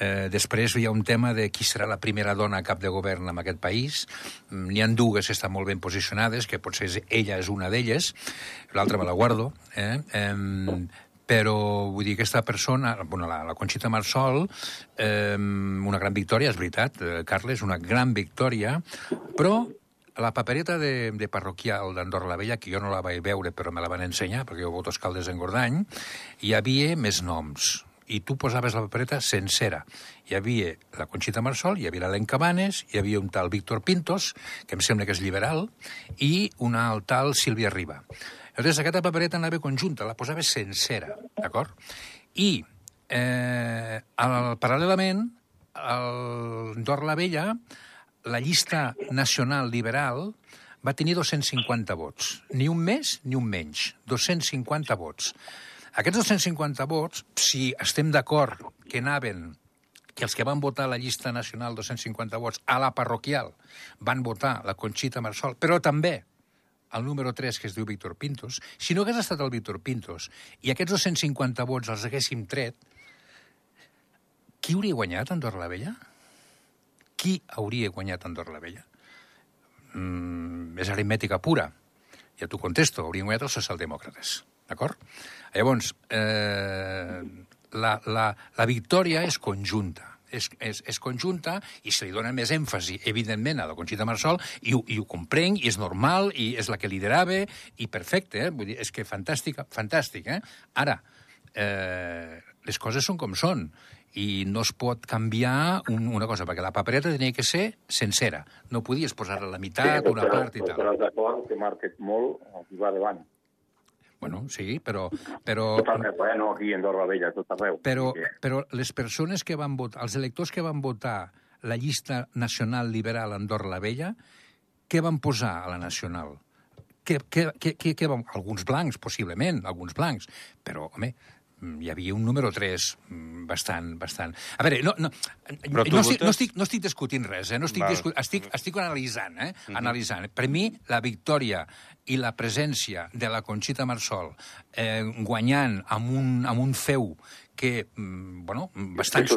eh, 0.00 0.28
després 0.32 0.76
hi 0.76 0.84
ha 0.84 0.92
un 0.92 1.04
tema 1.06 1.32
de 1.36 1.48
qui 1.54 1.64
serà 1.64 1.88
la 1.88 2.00
primera 2.02 2.36
dona 2.36 2.64
cap 2.66 2.82
de 2.82 2.92
govern 2.92 3.32
en 3.32 3.40
aquest 3.40 3.60
país. 3.62 4.04
Mm, 4.50 4.68
N'hi 4.74 4.84
ha 4.84 4.90
dues 4.94 5.28
que 5.28 5.36
estan 5.36 5.52
molt 5.54 5.70
ben 5.70 5.80
posicionades, 5.80 6.48
que 6.50 6.60
potser 6.60 6.90
ella 7.08 7.38
és 7.40 7.48
una 7.48 7.70
d'elles, 7.72 8.12
l'altra 8.74 8.98
me 8.98 9.04
la 9.04 9.12
guardo, 9.12 9.52
eh? 9.74 10.00
Em, 10.12 10.88
però 11.24 11.54
vull 11.88 12.04
dir, 12.04 12.16
aquesta 12.18 12.42
persona, 12.44 12.96
bueno, 13.04 13.26
la, 13.26 13.42
la 13.48 13.54
Conxita 13.56 13.88
Marsol, 13.88 14.44
eh, 15.00 15.36
una 15.38 16.00
gran 16.02 16.12
victòria, 16.12 16.50
és 16.52 16.58
veritat, 16.60 17.00
eh, 17.00 17.22
Carles, 17.24 17.64
una 17.64 17.78
gran 17.80 18.12
victòria, 18.12 18.76
però 19.38 19.62
la 20.16 20.32
papereta 20.34 20.76
de, 20.78 21.10
de 21.16 21.28
parroquial 21.28 21.94
d'Andorra 21.94 22.28
la 22.28 22.36
Vella, 22.38 22.58
que 22.60 22.70
jo 22.70 22.82
no 22.82 22.92
la 22.92 23.02
vaig 23.02 23.22
veure 23.24 23.50
però 23.52 23.72
me 23.74 23.82
la 23.82 23.90
van 23.90 24.04
ensenyar, 24.04 24.44
perquè 24.46 24.62
jo 24.62 24.74
voto 24.74 24.92
Escaldes 24.94 25.30
en 25.32 25.40
Gordany, 25.40 25.80
hi 26.44 26.54
havia 26.54 26.94
més 26.96 27.22
noms. 27.24 27.80
I 28.06 28.20
tu 28.20 28.36
posaves 28.40 28.74
la 28.76 28.84
papereta 28.84 29.20
sencera. 29.24 29.84
Hi 30.28 30.36
havia 30.38 30.74
la 30.98 31.06
Conxita 31.10 31.42
Marsol, 31.44 31.78
hi 31.80 31.88
havia 31.88 32.06
l'Elen 32.06 32.26
Cabanes, 32.28 32.84
hi 32.92 33.00
havia 33.00 33.20
un 33.20 33.30
tal 33.32 33.50
Víctor 33.52 33.82
Pintos, 33.82 34.32
que 34.66 34.76
em 34.78 34.84
sembla 34.84 35.06
que 35.06 35.16
és 35.16 35.22
liberal, 35.24 35.68
i 36.18 36.50
una 36.58 36.90
tal 37.06 37.34
Sílvia 37.38 37.72
Riba. 37.72 38.02
Llavors, 38.54 38.78
aquesta 38.78 39.02
papereta 39.02 39.40
anava 39.40 39.58
conjunta, 39.58 40.06
la 40.06 40.14
posaves 40.14 40.52
sencera, 40.54 41.16
d'acord? 41.40 41.72
I, 42.38 42.62
eh, 43.08 43.98
el, 43.98 44.52
paral·lelament, 44.62 45.24
el 45.74 46.84
Dor 46.86 47.02
la 47.02 47.16
Vella, 47.18 47.48
la 48.24 48.40
llista 48.40 48.94
nacional 49.10 49.72
liberal, 49.74 50.32
va 50.84 50.94
tenir 50.94 51.16
250 51.16 51.96
vots. 51.96 52.42
Ni 52.52 52.68
un 52.68 52.80
més 52.84 53.18
ni 53.24 53.36
un 53.38 53.46
menys. 53.48 53.94
250 54.10 54.96
vots. 55.00 55.32
Aquests 55.94 56.24
250 56.24 56.86
vots, 56.90 57.22
si 57.38 57.68
estem 57.78 58.10
d'acord 58.10 58.64
que 58.90 58.98
anaven 58.98 59.52
que 60.14 60.24
els 60.26 60.34
que 60.34 60.46
van 60.46 60.62
votar 60.62 60.88
la 60.90 60.98
llista 60.98 61.30
nacional 61.34 61.74
250 61.78 62.38
vots 62.42 62.60
a 62.66 62.78
la 62.82 62.92
parroquial 62.94 63.52
van 63.98 64.22
votar 64.26 64.60
la 64.66 64.74
Conxita 64.74 65.22
Marsol, 65.22 65.54
però 65.54 65.80
també 65.82 66.16
el 66.94 67.04
número 67.06 67.32
3, 67.34 67.58
que 67.58 67.66
es 67.66 67.74
diu 67.74 67.86
Víctor 67.86 68.14
Pintos, 68.18 68.60
si 68.78 68.94
no 68.94 69.02
hagués 69.02 69.18
estat 69.22 69.42
el 69.42 69.50
Víctor 69.50 69.80
Pintos 69.82 70.30
i 70.62 70.70
aquests 70.70 70.94
250 70.94 71.66
vots 71.66 71.90
els 71.90 72.06
haguéssim 72.06 72.46
tret, 72.50 72.74
qui 74.62 74.74
hauria 74.78 74.98
guanyat 74.98 75.30
Andorra 75.34 75.60
la 75.60 75.68
Vella? 75.68 75.94
Qui 77.20 77.36
hauria 77.58 77.90
guanyat 77.92 78.26
Andorra 78.26 78.54
la 78.54 78.62
Vella? 78.62 78.86
Mm, 79.94 80.78
és 80.78 80.90
aritmètica 80.90 81.38
pura. 81.38 81.68
Ja 82.40 82.48
t'ho 82.50 82.58
contesto, 82.58 83.04
haurien 83.04 83.28
guanyat 83.28 83.46
els 83.46 83.58
socialdemòcrates. 83.60 84.40
D'acord? 84.74 84.98
Llavors, 85.54 85.94
eh, 86.10 87.22
la, 87.78 87.94
la, 88.10 88.26
la 88.58 88.66
victòria 88.70 89.22
és 89.26 89.38
conjunta 89.38 90.10
és, 90.34 90.48
és, 90.58 90.82
és 90.90 91.00
conjunta 91.02 91.58
i 91.86 91.94
se 91.94 92.08
li 92.08 92.14
dona 92.14 92.32
més 92.34 92.52
èmfasi, 92.54 92.98
evidentment, 93.10 93.62
a 93.62 93.68
la 93.70 93.76
Conxita 93.78 94.06
Marsol, 94.08 94.40
i, 94.62 94.74
ho, 94.74 94.82
i 94.90 94.98
ho 95.00 95.06
comprenc, 95.10 95.62
i 95.62 95.70
és 95.70 95.78
normal, 95.80 96.32
i 96.34 96.54
és 96.60 96.70
la 96.72 96.78
que 96.80 96.90
liderava, 96.90 97.44
i 97.78 97.90
perfecte, 97.90 98.46
eh? 98.46 98.52
Vull 98.54 98.72
dir, 98.72 98.78
és 98.82 98.92
que 98.94 99.06
fantàstica, 99.08 99.66
fantàstic, 99.74 100.30
eh? 100.34 100.40
Ara, 100.82 100.98
eh, 101.54 102.40
les 102.66 102.80
coses 102.80 103.06
són 103.06 103.20
com 103.20 103.36
són, 103.38 103.68
i 104.14 104.44
no 104.46 104.62
es 104.62 104.70
pot 104.78 105.06
canviar 105.10 105.82
un, 105.90 106.06
una 106.14 106.28
cosa, 106.30 106.46
perquè 106.46 106.62
la 106.62 106.74
papereta 106.74 107.10
tenia 107.10 107.34
que 107.34 107.42
ser 107.42 107.64
sencera. 107.90 108.44
No 108.70 108.84
podies 108.86 109.14
posar-la 109.18 109.48
a 109.50 109.54
la 109.56 109.62
meitat, 109.62 110.04
sí, 110.04 110.12
una 110.12 110.28
part 110.30 110.54
i 110.54 110.62
tal. 110.62 110.76
Però 110.78 110.94
d'acord 111.00 111.48
que 111.50 111.58
marques 111.58 111.96
molt, 111.98 112.44
i 112.70 112.78
va 112.78 112.94
davant. 112.94 113.24
Bueno, 114.24 114.46
sí, 114.48 114.78
però... 114.80 115.10
però 115.44 115.74
tot 115.82 115.90
arreu, 115.92 116.22
eh? 116.24 116.36
no 116.40 116.52
aquí 116.54 116.72
a 116.72 116.78
Andorra 116.78 117.04
Vella, 117.10 117.28
tot 117.36 117.50
arreu. 117.52 117.76
Però, 117.84 118.06
però 118.40 118.62
les 118.72 118.94
persones 118.96 119.44
que 119.44 119.58
van 119.60 119.76
votar, 119.76 120.00
els 120.06 120.16
electors 120.16 120.52
que 120.54 120.64
van 120.64 120.80
votar 120.80 121.18
la 121.68 121.76
llista 121.76 122.22
nacional 122.40 122.88
liberal 122.92 123.36
Andorra 123.36 123.68
la 123.74 123.82
Vella, 123.84 124.14
què 124.88 125.02
van 125.04 125.20
posar 125.20 125.58
a 125.64 125.74
la 125.74 125.78
nacional? 125.82 126.38
Què, 127.04 127.18
què, 127.28 127.50
què, 127.60 127.74
què, 127.76 127.92
què 128.00 128.08
van... 128.08 128.24
Alguns 128.32 128.64
blancs, 128.64 128.96
possiblement, 128.96 129.60
alguns 129.68 129.92
blancs. 129.96 130.28
Però, 130.64 130.88
home, 130.96 131.12
hi 131.80 131.90
havia 131.92 132.14
un 132.14 132.24
número 132.24 132.50
3 132.52 132.88
mm, 133.08 133.46
bastant, 133.50 133.94
bastant... 134.00 134.34
A 134.58 134.66
veure, 134.66 134.82
no, 134.86 134.94
no, 134.98 135.10
no, 135.10 135.84
estic, 135.84 136.22
no, 136.22 136.32
estic, 136.32 136.54
no 136.58 136.66
estic 136.66 136.84
discutint 136.84 137.28
res, 137.28 137.52
eh? 137.52 137.60
no 137.60 137.70
estic, 137.70 137.86
discut, 137.90 138.16
estic, 138.20 138.48
estic 138.54 138.78
analitzant, 138.80 139.38
eh? 139.38 139.50
Mhm. 139.52 139.72
-huh. 139.72 139.78
analitzant. 139.82 140.28
Per 140.34 140.48
mi, 140.48 140.70
la 140.88 141.00
victòria 141.00 141.66
i 142.06 142.18
la 142.20 142.34
presència 142.36 143.08
de 143.12 143.28
la 143.28 143.42
Conxita 143.42 143.86
Marsol 143.86 144.34
eh, 144.72 145.02
guanyant 145.24 145.82
amb 145.88 146.10
un, 146.10 146.44
amb 146.46 146.60
un 146.60 146.74
feu 146.74 147.16
que, 147.56 147.86
mm, 147.96 148.44
bueno, 148.44 148.70
bastant, 148.74 149.28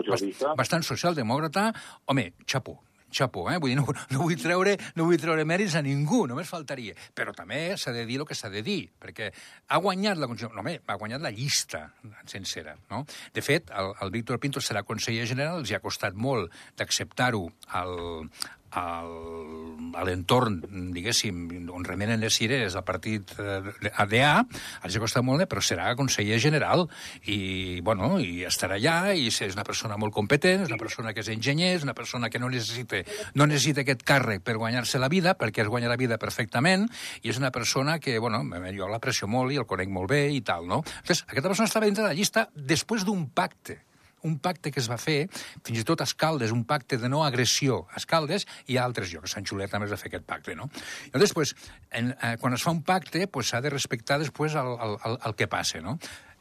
bastant 0.57 0.84
socialdemòcrata, 0.84 1.74
home, 2.05 2.34
xapó, 2.46 2.81
xapó, 3.11 3.47
eh? 3.51 3.57
Vull 3.61 3.73
dir, 3.73 3.77
no, 3.79 3.85
no, 4.13 4.23
vull 4.23 4.37
treure, 4.39 4.75
no 4.97 5.07
vull 5.07 5.19
treure 5.21 5.45
mèrits 5.47 5.77
a 5.79 5.83
ningú, 5.85 6.25
només 6.29 6.49
faltaria. 6.49 6.95
Però 7.15 7.33
també 7.35 7.77
s'ha 7.79 7.93
de 7.95 8.05
dir 8.07 8.19
el 8.21 8.27
que 8.27 8.37
s'ha 8.37 8.51
de 8.53 8.63
dir, 8.65 8.79
perquè 9.01 9.31
ha 9.67 9.81
guanyat 9.83 10.19
la. 10.19 10.29
No, 10.29 10.51
home, 10.61 10.77
ha 10.85 10.97
guanyat 10.99 11.23
la 11.23 11.31
llista 11.33 11.87
sencera, 12.25 12.75
no? 12.91 13.03
De 13.33 13.43
fet, 13.45 13.71
el, 13.71 13.93
el 14.03 14.13
Víctor 14.13 14.41
Pinto 14.43 14.63
serà 14.63 14.83
conseller 14.87 15.27
general, 15.29 15.61
els 15.63 15.73
ha 15.73 15.83
costat 15.83 16.17
molt 16.17 16.53
d'acceptar-ho 16.77 17.45
al, 17.79 17.97
a 18.71 20.03
l'entorn, 20.05 20.59
diguéssim, 20.93 21.47
on 21.74 21.86
remenen 21.88 22.19
les 22.21 22.36
cireres 22.38 22.75
al 22.75 22.86
partit 22.86 23.31
eh, 23.39 23.89
ADA, 23.93 24.31
els 24.86 24.97
ha 24.97 25.01
costat 25.01 25.25
molt, 25.25 25.45
però 25.50 25.63
serà 25.63 25.93
conseller 25.97 26.39
general 26.43 26.86
i, 27.25 27.79
bueno, 27.86 28.17
i 28.21 28.43
estarà 28.47 28.77
allà 28.77 29.13
i 29.15 29.27
és 29.31 29.55
una 29.55 29.65
persona 29.67 29.97
molt 29.97 30.13
competent, 30.13 30.65
és 30.65 30.71
una 30.71 30.79
persona 30.81 31.13
que 31.15 31.24
és 31.24 31.31
enginyer, 31.33 31.74
és 31.77 31.88
una 31.88 31.95
persona 31.97 32.29
que 32.29 32.41
no 32.43 32.51
necessita, 32.53 33.01
no 33.36 33.47
necessita 33.50 33.83
aquest 33.86 34.05
càrrec 34.07 34.45
per 34.45 34.57
guanyar-se 34.59 35.01
la 35.01 35.09
vida, 35.09 35.38
perquè 35.39 35.65
es 35.65 35.71
guanya 35.71 35.91
la 35.91 36.00
vida 36.00 36.19
perfectament, 36.21 36.88
i 37.24 37.33
és 37.33 37.41
una 37.41 37.51
persona 37.55 38.00
que, 38.00 38.19
bueno, 38.19 38.43
jo 38.77 38.91
l'aprecio 38.91 39.29
molt 39.31 39.53
i 39.53 39.62
el 39.62 39.69
conec 39.69 39.89
molt 39.89 40.12
bé 40.12 40.27
i 40.36 40.41
tal, 40.45 40.67
no? 40.67 40.83
Entonces, 40.83 41.25
aquesta 41.27 41.50
persona 41.50 41.71
estava 41.71 41.88
dintre 41.88 42.03
de 42.03 42.12
la 42.12 42.17
llista 42.17 42.50
després 42.53 43.05
d'un 43.07 43.29
pacte 43.33 43.87
un 44.24 44.38
pacte 44.39 44.71
que 44.71 44.79
es 44.81 44.89
va 44.89 44.97
fer, 45.01 45.27
fins 45.65 45.81
i 45.81 45.86
tot 45.88 46.01
a 46.01 46.07
Escaldes, 46.09 46.53
un 46.55 46.63
pacte 46.69 46.97
de 46.97 47.09
no 47.09 47.24
agressió 47.25 47.83
a 47.91 48.01
Escaldes, 48.01 48.47
i 48.67 48.77
a 48.77 48.86
altres 48.86 49.12
llocs. 49.13 49.31
A 49.31 49.38
Sant 49.38 49.50
Julià 49.50 49.69
també 49.71 49.88
es 49.88 49.93
va 49.93 50.00
fer 50.01 50.12
aquest 50.12 50.25
pacte, 50.27 50.55
no? 50.55 50.69
I 51.07 51.27
pues, 51.33 51.53
en, 51.91 52.13
eh, 52.13 52.36
quan 52.41 52.53
es 52.53 52.63
fa 52.63 52.74
un 52.74 52.83
pacte, 52.83 53.25
s'ha 53.25 53.31
pues, 53.31 53.51
de 53.63 53.69
respectar 53.74 54.19
després 54.19 54.55
el, 54.55 54.74
el, 54.77 54.97
el, 55.05 55.19
el 55.29 55.38
que 55.38 55.47
passa, 55.51 55.81
no? 55.81 55.97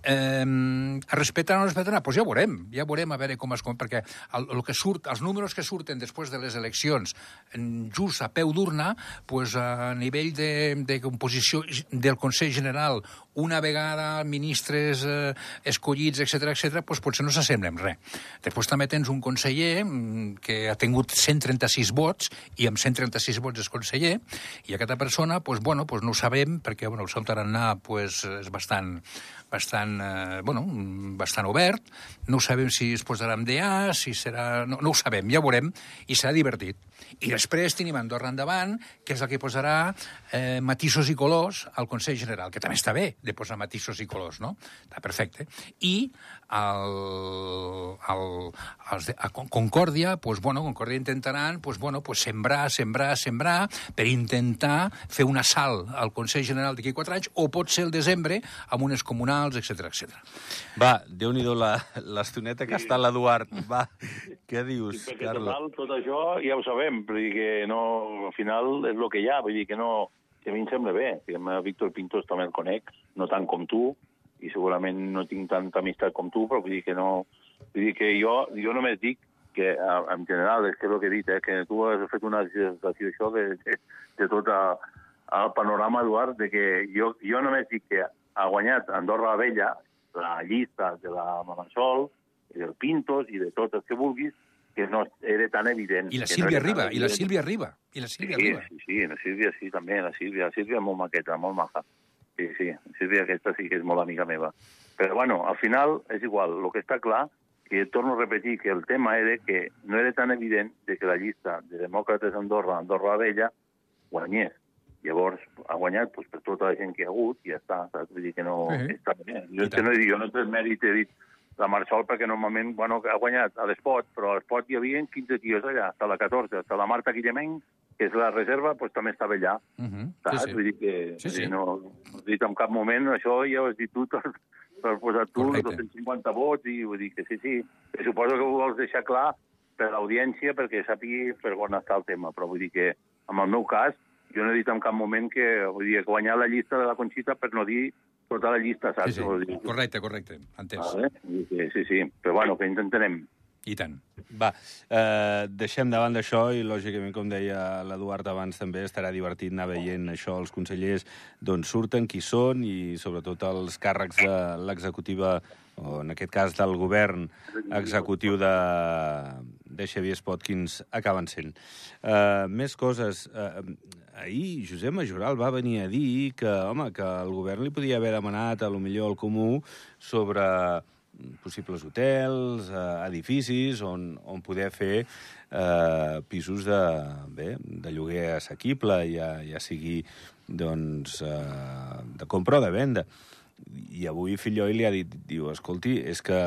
eh, 0.07 1.01
respecten 1.11 1.57
o 1.57 1.61
no 1.61 1.67
respecten, 1.67 1.99
doncs 1.99 2.17
ja 2.17 2.25
veurem, 2.25 2.57
ja 2.73 2.87
veurem 2.87 3.13
a 3.13 3.19
veure 3.21 3.37
com 3.37 3.53
es... 3.57 3.65
Perquè 3.67 4.03
el, 4.39 4.47
el 4.55 4.63
que 4.65 4.75
surt, 4.77 5.09
els 5.11 5.21
números 5.25 5.55
que 5.55 5.65
surten 5.67 5.99
després 5.99 6.31
de 6.31 6.39
les 6.41 6.55
eleccions, 6.57 7.15
just 7.97 8.23
a 8.23 8.31
peu 8.33 8.53
d'urna, 8.55 8.93
pues, 9.27 9.57
a 9.59 9.95
nivell 9.99 10.33
de, 10.37 10.51
de 10.87 11.01
composició 11.03 11.65
del 11.91 12.17
Consell 12.17 12.55
General, 12.55 13.03
una 13.37 13.61
vegada 13.61 14.25
ministres 14.25 15.05
eh, 15.05 15.35
escollits, 15.65 16.21
etc 16.25 16.51
etc, 16.55 16.83
pues 16.87 17.03
potser 17.05 17.25
no 17.27 17.33
s'assemblen 17.35 17.77
res. 17.81 18.01
Després 18.45 18.69
també 18.71 18.89
tens 18.91 19.11
un 19.13 19.21
conseller 19.25 19.85
mm, 19.85 20.41
que 20.43 20.59
ha 20.73 20.77
tingut 20.81 21.13
136 21.13 21.93
vots, 21.97 22.31
i 22.57 22.69
amb 22.71 22.81
136 22.81 23.41
vots 23.45 23.61
és 23.61 23.71
conseller, 23.73 24.17
i 24.67 24.77
aquesta 24.77 24.97
persona, 24.97 25.41
pues, 25.45 25.61
bueno, 25.61 25.87
pues 25.87 26.03
no 26.03 26.15
ho 26.15 26.19
sabem, 26.19 26.61
perquè 26.65 26.89
bueno, 26.89 27.05
el 27.05 27.13
seu 27.13 27.25
tarannà 27.29 27.77
pues, 27.85 28.23
és 28.25 28.49
bastant, 28.53 28.97
bastant, 29.53 30.01
eh, 30.01 30.41
bueno, 30.43 30.65
bastant 31.21 31.47
obert. 31.47 31.85
No 32.33 32.41
sabem 32.41 32.73
si 32.73 32.93
es 32.97 33.05
posarà 33.07 33.37
amb 33.37 33.47
DA, 33.49 33.93
si 33.95 34.15
serà... 34.17 34.65
No, 34.67 34.81
no 34.81 34.93
ho 34.93 34.97
sabem, 34.97 35.29
ja 35.31 35.43
ho 35.43 35.47
veurem, 35.47 35.71
i 36.09 36.17
serà 36.17 36.33
divertit. 36.35 36.81
I 37.21 37.31
després 37.33 37.77
tenim 37.77 37.97
Andorra 37.97 38.33
endavant, 38.33 38.75
que 39.05 39.15
és 39.15 39.23
el 39.23 39.31
que 39.31 39.41
posarà 39.41 39.77
eh, 40.33 40.59
matisos 40.65 41.09
i 41.13 41.17
colors 41.19 41.67
al 41.77 41.89
Consell 41.89 42.19
General, 42.19 42.51
que 42.53 42.63
també 42.63 42.77
està 42.81 42.97
bé 42.97 43.13
de 43.27 43.35
posar 43.37 43.59
matisos 43.61 44.01
i 44.01 44.07
colors, 44.11 44.41
no? 44.41 44.55
Està 44.87 45.03
perfecte. 45.05 45.47
I 45.85 46.11
el, 46.57 46.97
el, 48.13 48.25
els 48.95 49.09
de, 49.11 49.17
a 49.19 49.31
Concòrdia, 49.35 50.17
pues, 50.23 50.41
bueno, 50.41 50.63
Concòrdia 50.63 50.97
intentaran 50.97 51.61
pues, 51.61 51.79
bueno, 51.79 52.03
pues, 52.03 52.21
sembrar, 52.23 52.71
sembrar, 52.71 53.17
sembrar, 53.17 53.69
per 53.97 54.07
intentar 54.07 54.93
fer 55.09 55.27
un 55.27 55.39
assalt 55.43 55.91
al 55.95 56.13
Consell 56.15 56.47
General 56.47 56.77
d'aquí 56.77 56.95
quatre 56.97 57.19
anys, 57.19 57.31
o 57.35 57.49
pot 57.53 57.71
ser 57.73 57.87
el 57.89 57.95
desembre 57.95 58.41
amb 58.71 58.87
unes 58.87 59.03
comunals, 59.07 59.59
etc 59.59 59.91
etc. 59.91 60.15
Va, 60.81 61.01
déu-n'hi-do 61.09 61.57
l'estoneta 61.57 62.67
que 62.69 62.79
està 62.79 62.99
l'Eduard. 63.01 63.51
Va, 63.71 63.87
què 64.49 64.63
dius, 64.67 65.03
sí, 65.07 65.17
Carles? 65.19 65.51
Total, 65.51 65.73
tot 65.77 65.97
això 65.99 66.23
ja 66.45 66.59
ho 66.59 66.65
sabem, 66.67 67.03
vull 67.09 67.23
dir 67.25 67.33
que 67.35 67.51
no, 67.71 67.81
al 68.31 68.37
final 68.37 68.87
és 68.87 68.97
el 68.97 69.11
que 69.13 69.23
hi 69.25 69.31
ha, 69.31 69.43
vull 69.45 69.57
dir 69.57 69.67
que 69.69 69.79
no... 69.79 69.91
Que 70.47 70.53
a 70.53 70.55
mi 70.55 70.61
em 70.63 70.69
sembla 70.71 70.93
bé, 70.95 71.09
a 71.19 71.61
Víctor 71.61 71.91
Pintos 71.91 72.27
també 72.31 72.45
el 72.47 72.53
conec, 72.55 72.93
no 73.19 73.27
tant 73.27 73.49
com 73.51 73.65
tu, 73.67 73.97
i 74.39 74.51
segurament 74.53 75.01
no 75.11 75.25
tinc 75.27 75.49
tanta 75.51 75.81
amistat 75.83 76.15
com 76.15 76.29
tu, 76.31 76.45
però 76.47 76.61
vull 76.63 76.77
dir 76.77 76.85
que 76.87 76.95
no... 76.95 77.25
Vull 77.73 77.89
dir 77.89 77.95
que 77.99 78.13
jo, 78.21 78.35
jo 78.55 78.75
només 78.77 79.01
dic 79.03 79.19
que, 79.57 79.73
en 79.75 80.27
general, 80.29 80.69
és 80.71 80.79
que 80.79 80.87
el 80.87 81.01
que 81.03 81.11
he 81.11 81.15
dit, 81.17 81.33
eh, 81.35 81.41
que 81.43 81.65
tu 81.67 81.81
has 81.89 82.05
fet 82.13 82.23
una 82.31 82.45
dissertació 82.47 83.11
això 83.11 83.33
de, 83.35 83.47
de, 83.65 83.75
de 84.21 84.29
tot 84.31 84.53
el, 84.55 85.51
panorama, 85.59 86.05
Eduard, 86.07 86.39
de 86.39 86.47
que 86.53 86.65
jo, 86.95 87.11
jo 87.27 87.43
només 87.43 87.67
dic 87.73 87.83
que 87.91 88.05
ha 88.07 88.47
guanyat 88.53 88.95
Andorra 88.95 89.33
la 89.33 89.43
Vella 89.43 89.73
la 90.15 90.43
llista 90.47 90.95
de 91.03 91.11
la 91.11 91.43
Mamansol, 91.43 92.07
i 92.55 92.63
del 92.63 92.79
Pintos 92.79 93.27
i 93.35 93.43
de 93.43 93.51
tot 93.51 93.75
el 93.75 93.83
que 93.83 93.99
vulguis, 93.99 94.33
que 94.77 94.87
no 94.87 95.07
era 95.23 95.49
tan 95.49 95.67
evident. 95.69 96.13
I 96.13 96.19
la 96.21 96.27
Sílvia 96.29 96.61
no 96.61 96.67
Riba, 96.67 96.85
i 96.93 96.99
la 97.01 97.09
Sílvia 97.09 97.41
Riba. 97.41 97.71
I 97.97 98.03
la 98.05 98.09
Sílvia 98.13 98.37
sí, 98.37 98.43
Riba. 98.43 98.65
Sí, 98.69 98.81
sí, 98.85 98.99
la 99.09 99.17
Sílvia 99.23 99.53
sí, 99.59 99.71
també, 99.73 100.03
la 100.05 100.13
Sílvia. 100.13 100.51
La 100.51 100.53
Sílvia 100.53 100.83
molt 100.85 101.01
maqueta, 101.01 101.39
molt 101.41 101.57
maja. 101.57 101.81
Sí, 102.37 102.51
sí, 102.59 102.69
Sílvia 102.99 103.23
aquesta 103.25 103.55
sí 103.57 103.71
que 103.71 103.81
és 103.81 103.87
molt 103.89 104.05
amiga 104.05 104.29
meva. 104.29 104.53
Però, 105.01 105.17
bueno, 105.17 105.41
al 105.49 105.57
final 105.57 106.03
és 106.13 106.29
igual. 106.29 106.59
El 106.61 106.69
que 106.75 106.85
està 106.85 107.01
clar, 107.01 107.23
que 107.65 107.87
torno 107.87 108.13
a 108.13 108.21
repetir 108.21 108.59
que 108.61 108.69
el 108.69 108.85
tema 108.85 109.17
era 109.17 109.39
que 109.39 109.71
no 109.85 109.99
era 109.99 110.13
tan 110.13 110.31
evident 110.31 110.75
de 110.87 110.99
que 110.99 111.09
la 111.09 111.17
llista 111.17 111.63
de 111.71 111.81
demòcrates 111.87 112.37
Andorra, 112.37 112.77
Andorra 112.77 113.17
Vella, 113.17 113.49
guanyés. 114.13 114.53
Llavors, 115.07 115.41
ha 115.71 115.79
guanyat 115.81 116.13
pues, 116.13 116.29
per 116.29 116.43
tota 116.45 116.69
la 116.69 116.77
gent 116.77 116.93
que 116.93 117.07
hi 117.07 117.09
ha 117.09 117.15
hagut 117.15 117.41
i 117.49 117.55
ja 117.55 117.63
està. 117.63 117.81
Saps? 117.95 118.13
Vull 118.13 118.29
dir 118.29 118.35
que 118.37 118.45
no... 118.45 118.69
-huh. 118.69 118.93
està 118.93 119.17
bé. 119.25 119.41
Jo, 119.57 119.71
no, 119.89 119.97
jo 120.05 120.21
no 120.21 120.29
té 120.37 120.45
mèrit, 120.45 120.85
he 120.85 120.93
dit, 121.01 121.17
la 121.59 121.69
Marsol, 121.73 122.05
perquè 122.05 122.27
normalment, 122.29 122.75
bueno, 122.77 123.01
ha 123.09 123.17
guanyat 123.21 123.57
a 123.59 123.67
l'Espot, 123.69 124.09
però 124.17 124.33
a 124.33 124.39
l'Espot 124.39 124.69
hi 124.69 124.77
havia 124.77 125.01
15 125.13 125.39
tios 125.41 125.65
allà, 125.65 125.91
hasta 125.91 126.07
la 126.07 126.19
14, 126.21 126.61
hasta 126.61 126.77
la 126.77 126.87
Marta 126.87 127.15
Guillemeny, 127.17 127.57
que 127.97 128.11
és 128.11 128.17
la 128.19 128.31
reserva, 128.31 128.75
doncs 128.77 128.93
també 128.93 129.15
estava 129.15 129.35
allà. 129.35 129.57
Uh 129.79 129.85
-huh. 129.85 130.07
Saps? 130.23 130.43
Sí, 130.43 130.49
sí. 130.49 130.55
Vull 130.55 130.65
dir 130.65 130.79
que 130.79 131.15
Sí, 131.19 131.31
sí. 131.31 131.47
no, 131.49 131.65
no 132.13 132.19
he 132.19 132.31
dit 132.31 132.43
en 132.43 132.55
cap 132.55 132.71
moment, 132.71 133.09
això 133.09 133.41
ja 133.51 133.63
ho 133.63 133.67
has 133.67 133.77
dit 133.77 133.93
tu, 133.93 134.07
per, 134.83 134.99
posar 135.01 135.27
tu 135.29 135.45
Correcte. 135.45 135.77
250 135.77 136.31
vots, 136.33 136.67
i 136.67 136.85
vull 136.85 136.99
dir 136.99 137.15
que 137.15 137.25
sí, 137.25 137.39
sí. 137.39 137.65
I 137.99 138.05
suposo 138.05 138.37
que 138.37 138.43
ho 138.43 138.59
vols 138.59 138.77
deixar 138.77 139.05
clar 139.05 139.35
per 139.77 139.91
l'audiència, 139.91 140.55
perquè 140.55 140.85
sàpigui 140.85 141.35
per 141.43 141.53
on 141.53 141.75
està 141.75 141.97
el 141.97 142.05
tema, 142.05 142.33
però 142.33 142.47
vull 142.47 142.59
dir 142.59 142.71
que, 142.71 142.95
en 143.31 143.39
el 143.39 143.49
meu 143.49 143.65
cas, 143.65 143.95
jo 144.35 144.45
no 144.45 144.53
he 144.53 144.57
dit 144.57 144.69
en 144.69 144.81
cap 144.81 144.95
moment 144.95 145.31
que, 145.33 145.67
vull 145.67 145.85
dir, 145.87 145.99
que 146.05 146.11
guanyar 146.11 146.37
la 146.39 146.49
llista 146.49 146.79
de 146.79 146.85
la 146.85 146.95
Conxita 146.95 147.35
per 147.35 147.53
no 147.55 147.65
dir 147.65 147.93
tota 148.29 148.51
la 148.51 148.59
llista, 148.59 148.93
Sí, 148.93 149.01
saps? 149.01 149.15
sí. 149.17 149.47
Dir, 149.47 149.59
Correcte, 149.65 150.01
correcte. 150.01 150.39
Entès. 150.59 150.79
Vale? 150.95 151.11
Que 151.49 151.71
Sí, 151.73 151.85
sí, 151.85 152.03
però 152.23 152.35
bueno, 152.35 152.57
que 152.59 152.67
intentarem. 152.67 153.27
I 153.67 153.75
tant. 153.75 153.97
Va, 154.39 154.53
eh, 154.89 155.49
deixem 155.51 155.91
davant 155.91 156.15
d'això 156.15 156.53
i, 156.55 156.61
lògicament, 156.63 157.11
com 157.13 157.29
deia 157.29 157.83
l'Eduard 157.83 158.27
abans, 158.31 158.59
també 158.59 158.85
estarà 158.87 159.11
divertit 159.11 159.51
anar 159.53 159.67
veient 159.73 160.07
això, 160.13 160.37
els 160.39 160.53
consellers 160.55 161.05
d'on 161.43 161.65
surten, 161.65 162.07
qui 162.07 162.21
són 162.23 162.63
i, 162.63 162.95
sobretot, 162.97 163.43
els 163.43 163.79
càrrecs 163.83 164.23
de 164.23 164.37
l'executiva, 164.63 165.41
o 165.83 166.01
en 166.01 166.11
aquest 166.15 166.31
cas 166.31 166.55
del 166.57 166.77
govern 166.79 167.27
executiu 167.75 168.37
de, 168.39 168.55
de 169.67 169.87
Xavier 169.91 170.15
Espot, 170.15 170.43
quins 170.47 170.85
acaben 170.95 171.27
sent. 171.27 171.57
Eh, 172.03 172.47
més 172.49 172.77
coses. 172.77 173.27
Eh, 173.35 173.63
ahir 174.17 174.67
Josep 174.69 174.95
Majoral 174.97 175.37
va 175.39 175.53
venir 175.55 175.81
a 175.83 175.89
dir 175.93 176.33
que, 176.37 176.49
home, 176.49 176.91
que 176.97 177.05
el 177.05 177.33
govern 177.35 177.65
li 177.65 177.73
podia 177.75 178.01
haver 178.01 178.15
demanat, 178.17 178.63
a 178.63 178.71
lo 178.73 178.81
millor 178.81 179.13
al 179.13 179.17
Comú, 179.21 179.61
sobre 180.01 180.45
possibles 181.43 181.85
hotels, 181.85 182.71
eh, 182.71 183.07
edificis 183.07 183.81
on, 183.85 184.15
on 184.29 184.43
poder 184.45 184.71
fer 184.75 185.05
eh, 185.05 186.21
pisos 186.29 186.67
de, 186.69 186.81
bé, 187.37 187.55
de 187.61 187.93
lloguer 187.93 188.35
assequible, 188.37 189.01
ja, 189.13 189.37
ja 189.47 189.63
sigui 189.63 190.03
doncs, 190.47 191.21
eh, 191.25 192.03
de 192.21 192.29
compra 192.29 192.61
o 192.61 192.65
de 192.65 192.73
venda. 192.73 193.07
I 193.97 194.09
avui 194.11 194.37
Filloi 194.37 194.77
li 194.77 194.85
ha 194.85 194.93
dit, 194.93 195.13
diu, 195.29 195.49
escolti, 195.53 195.97
és 196.05 196.21
que 196.25 196.41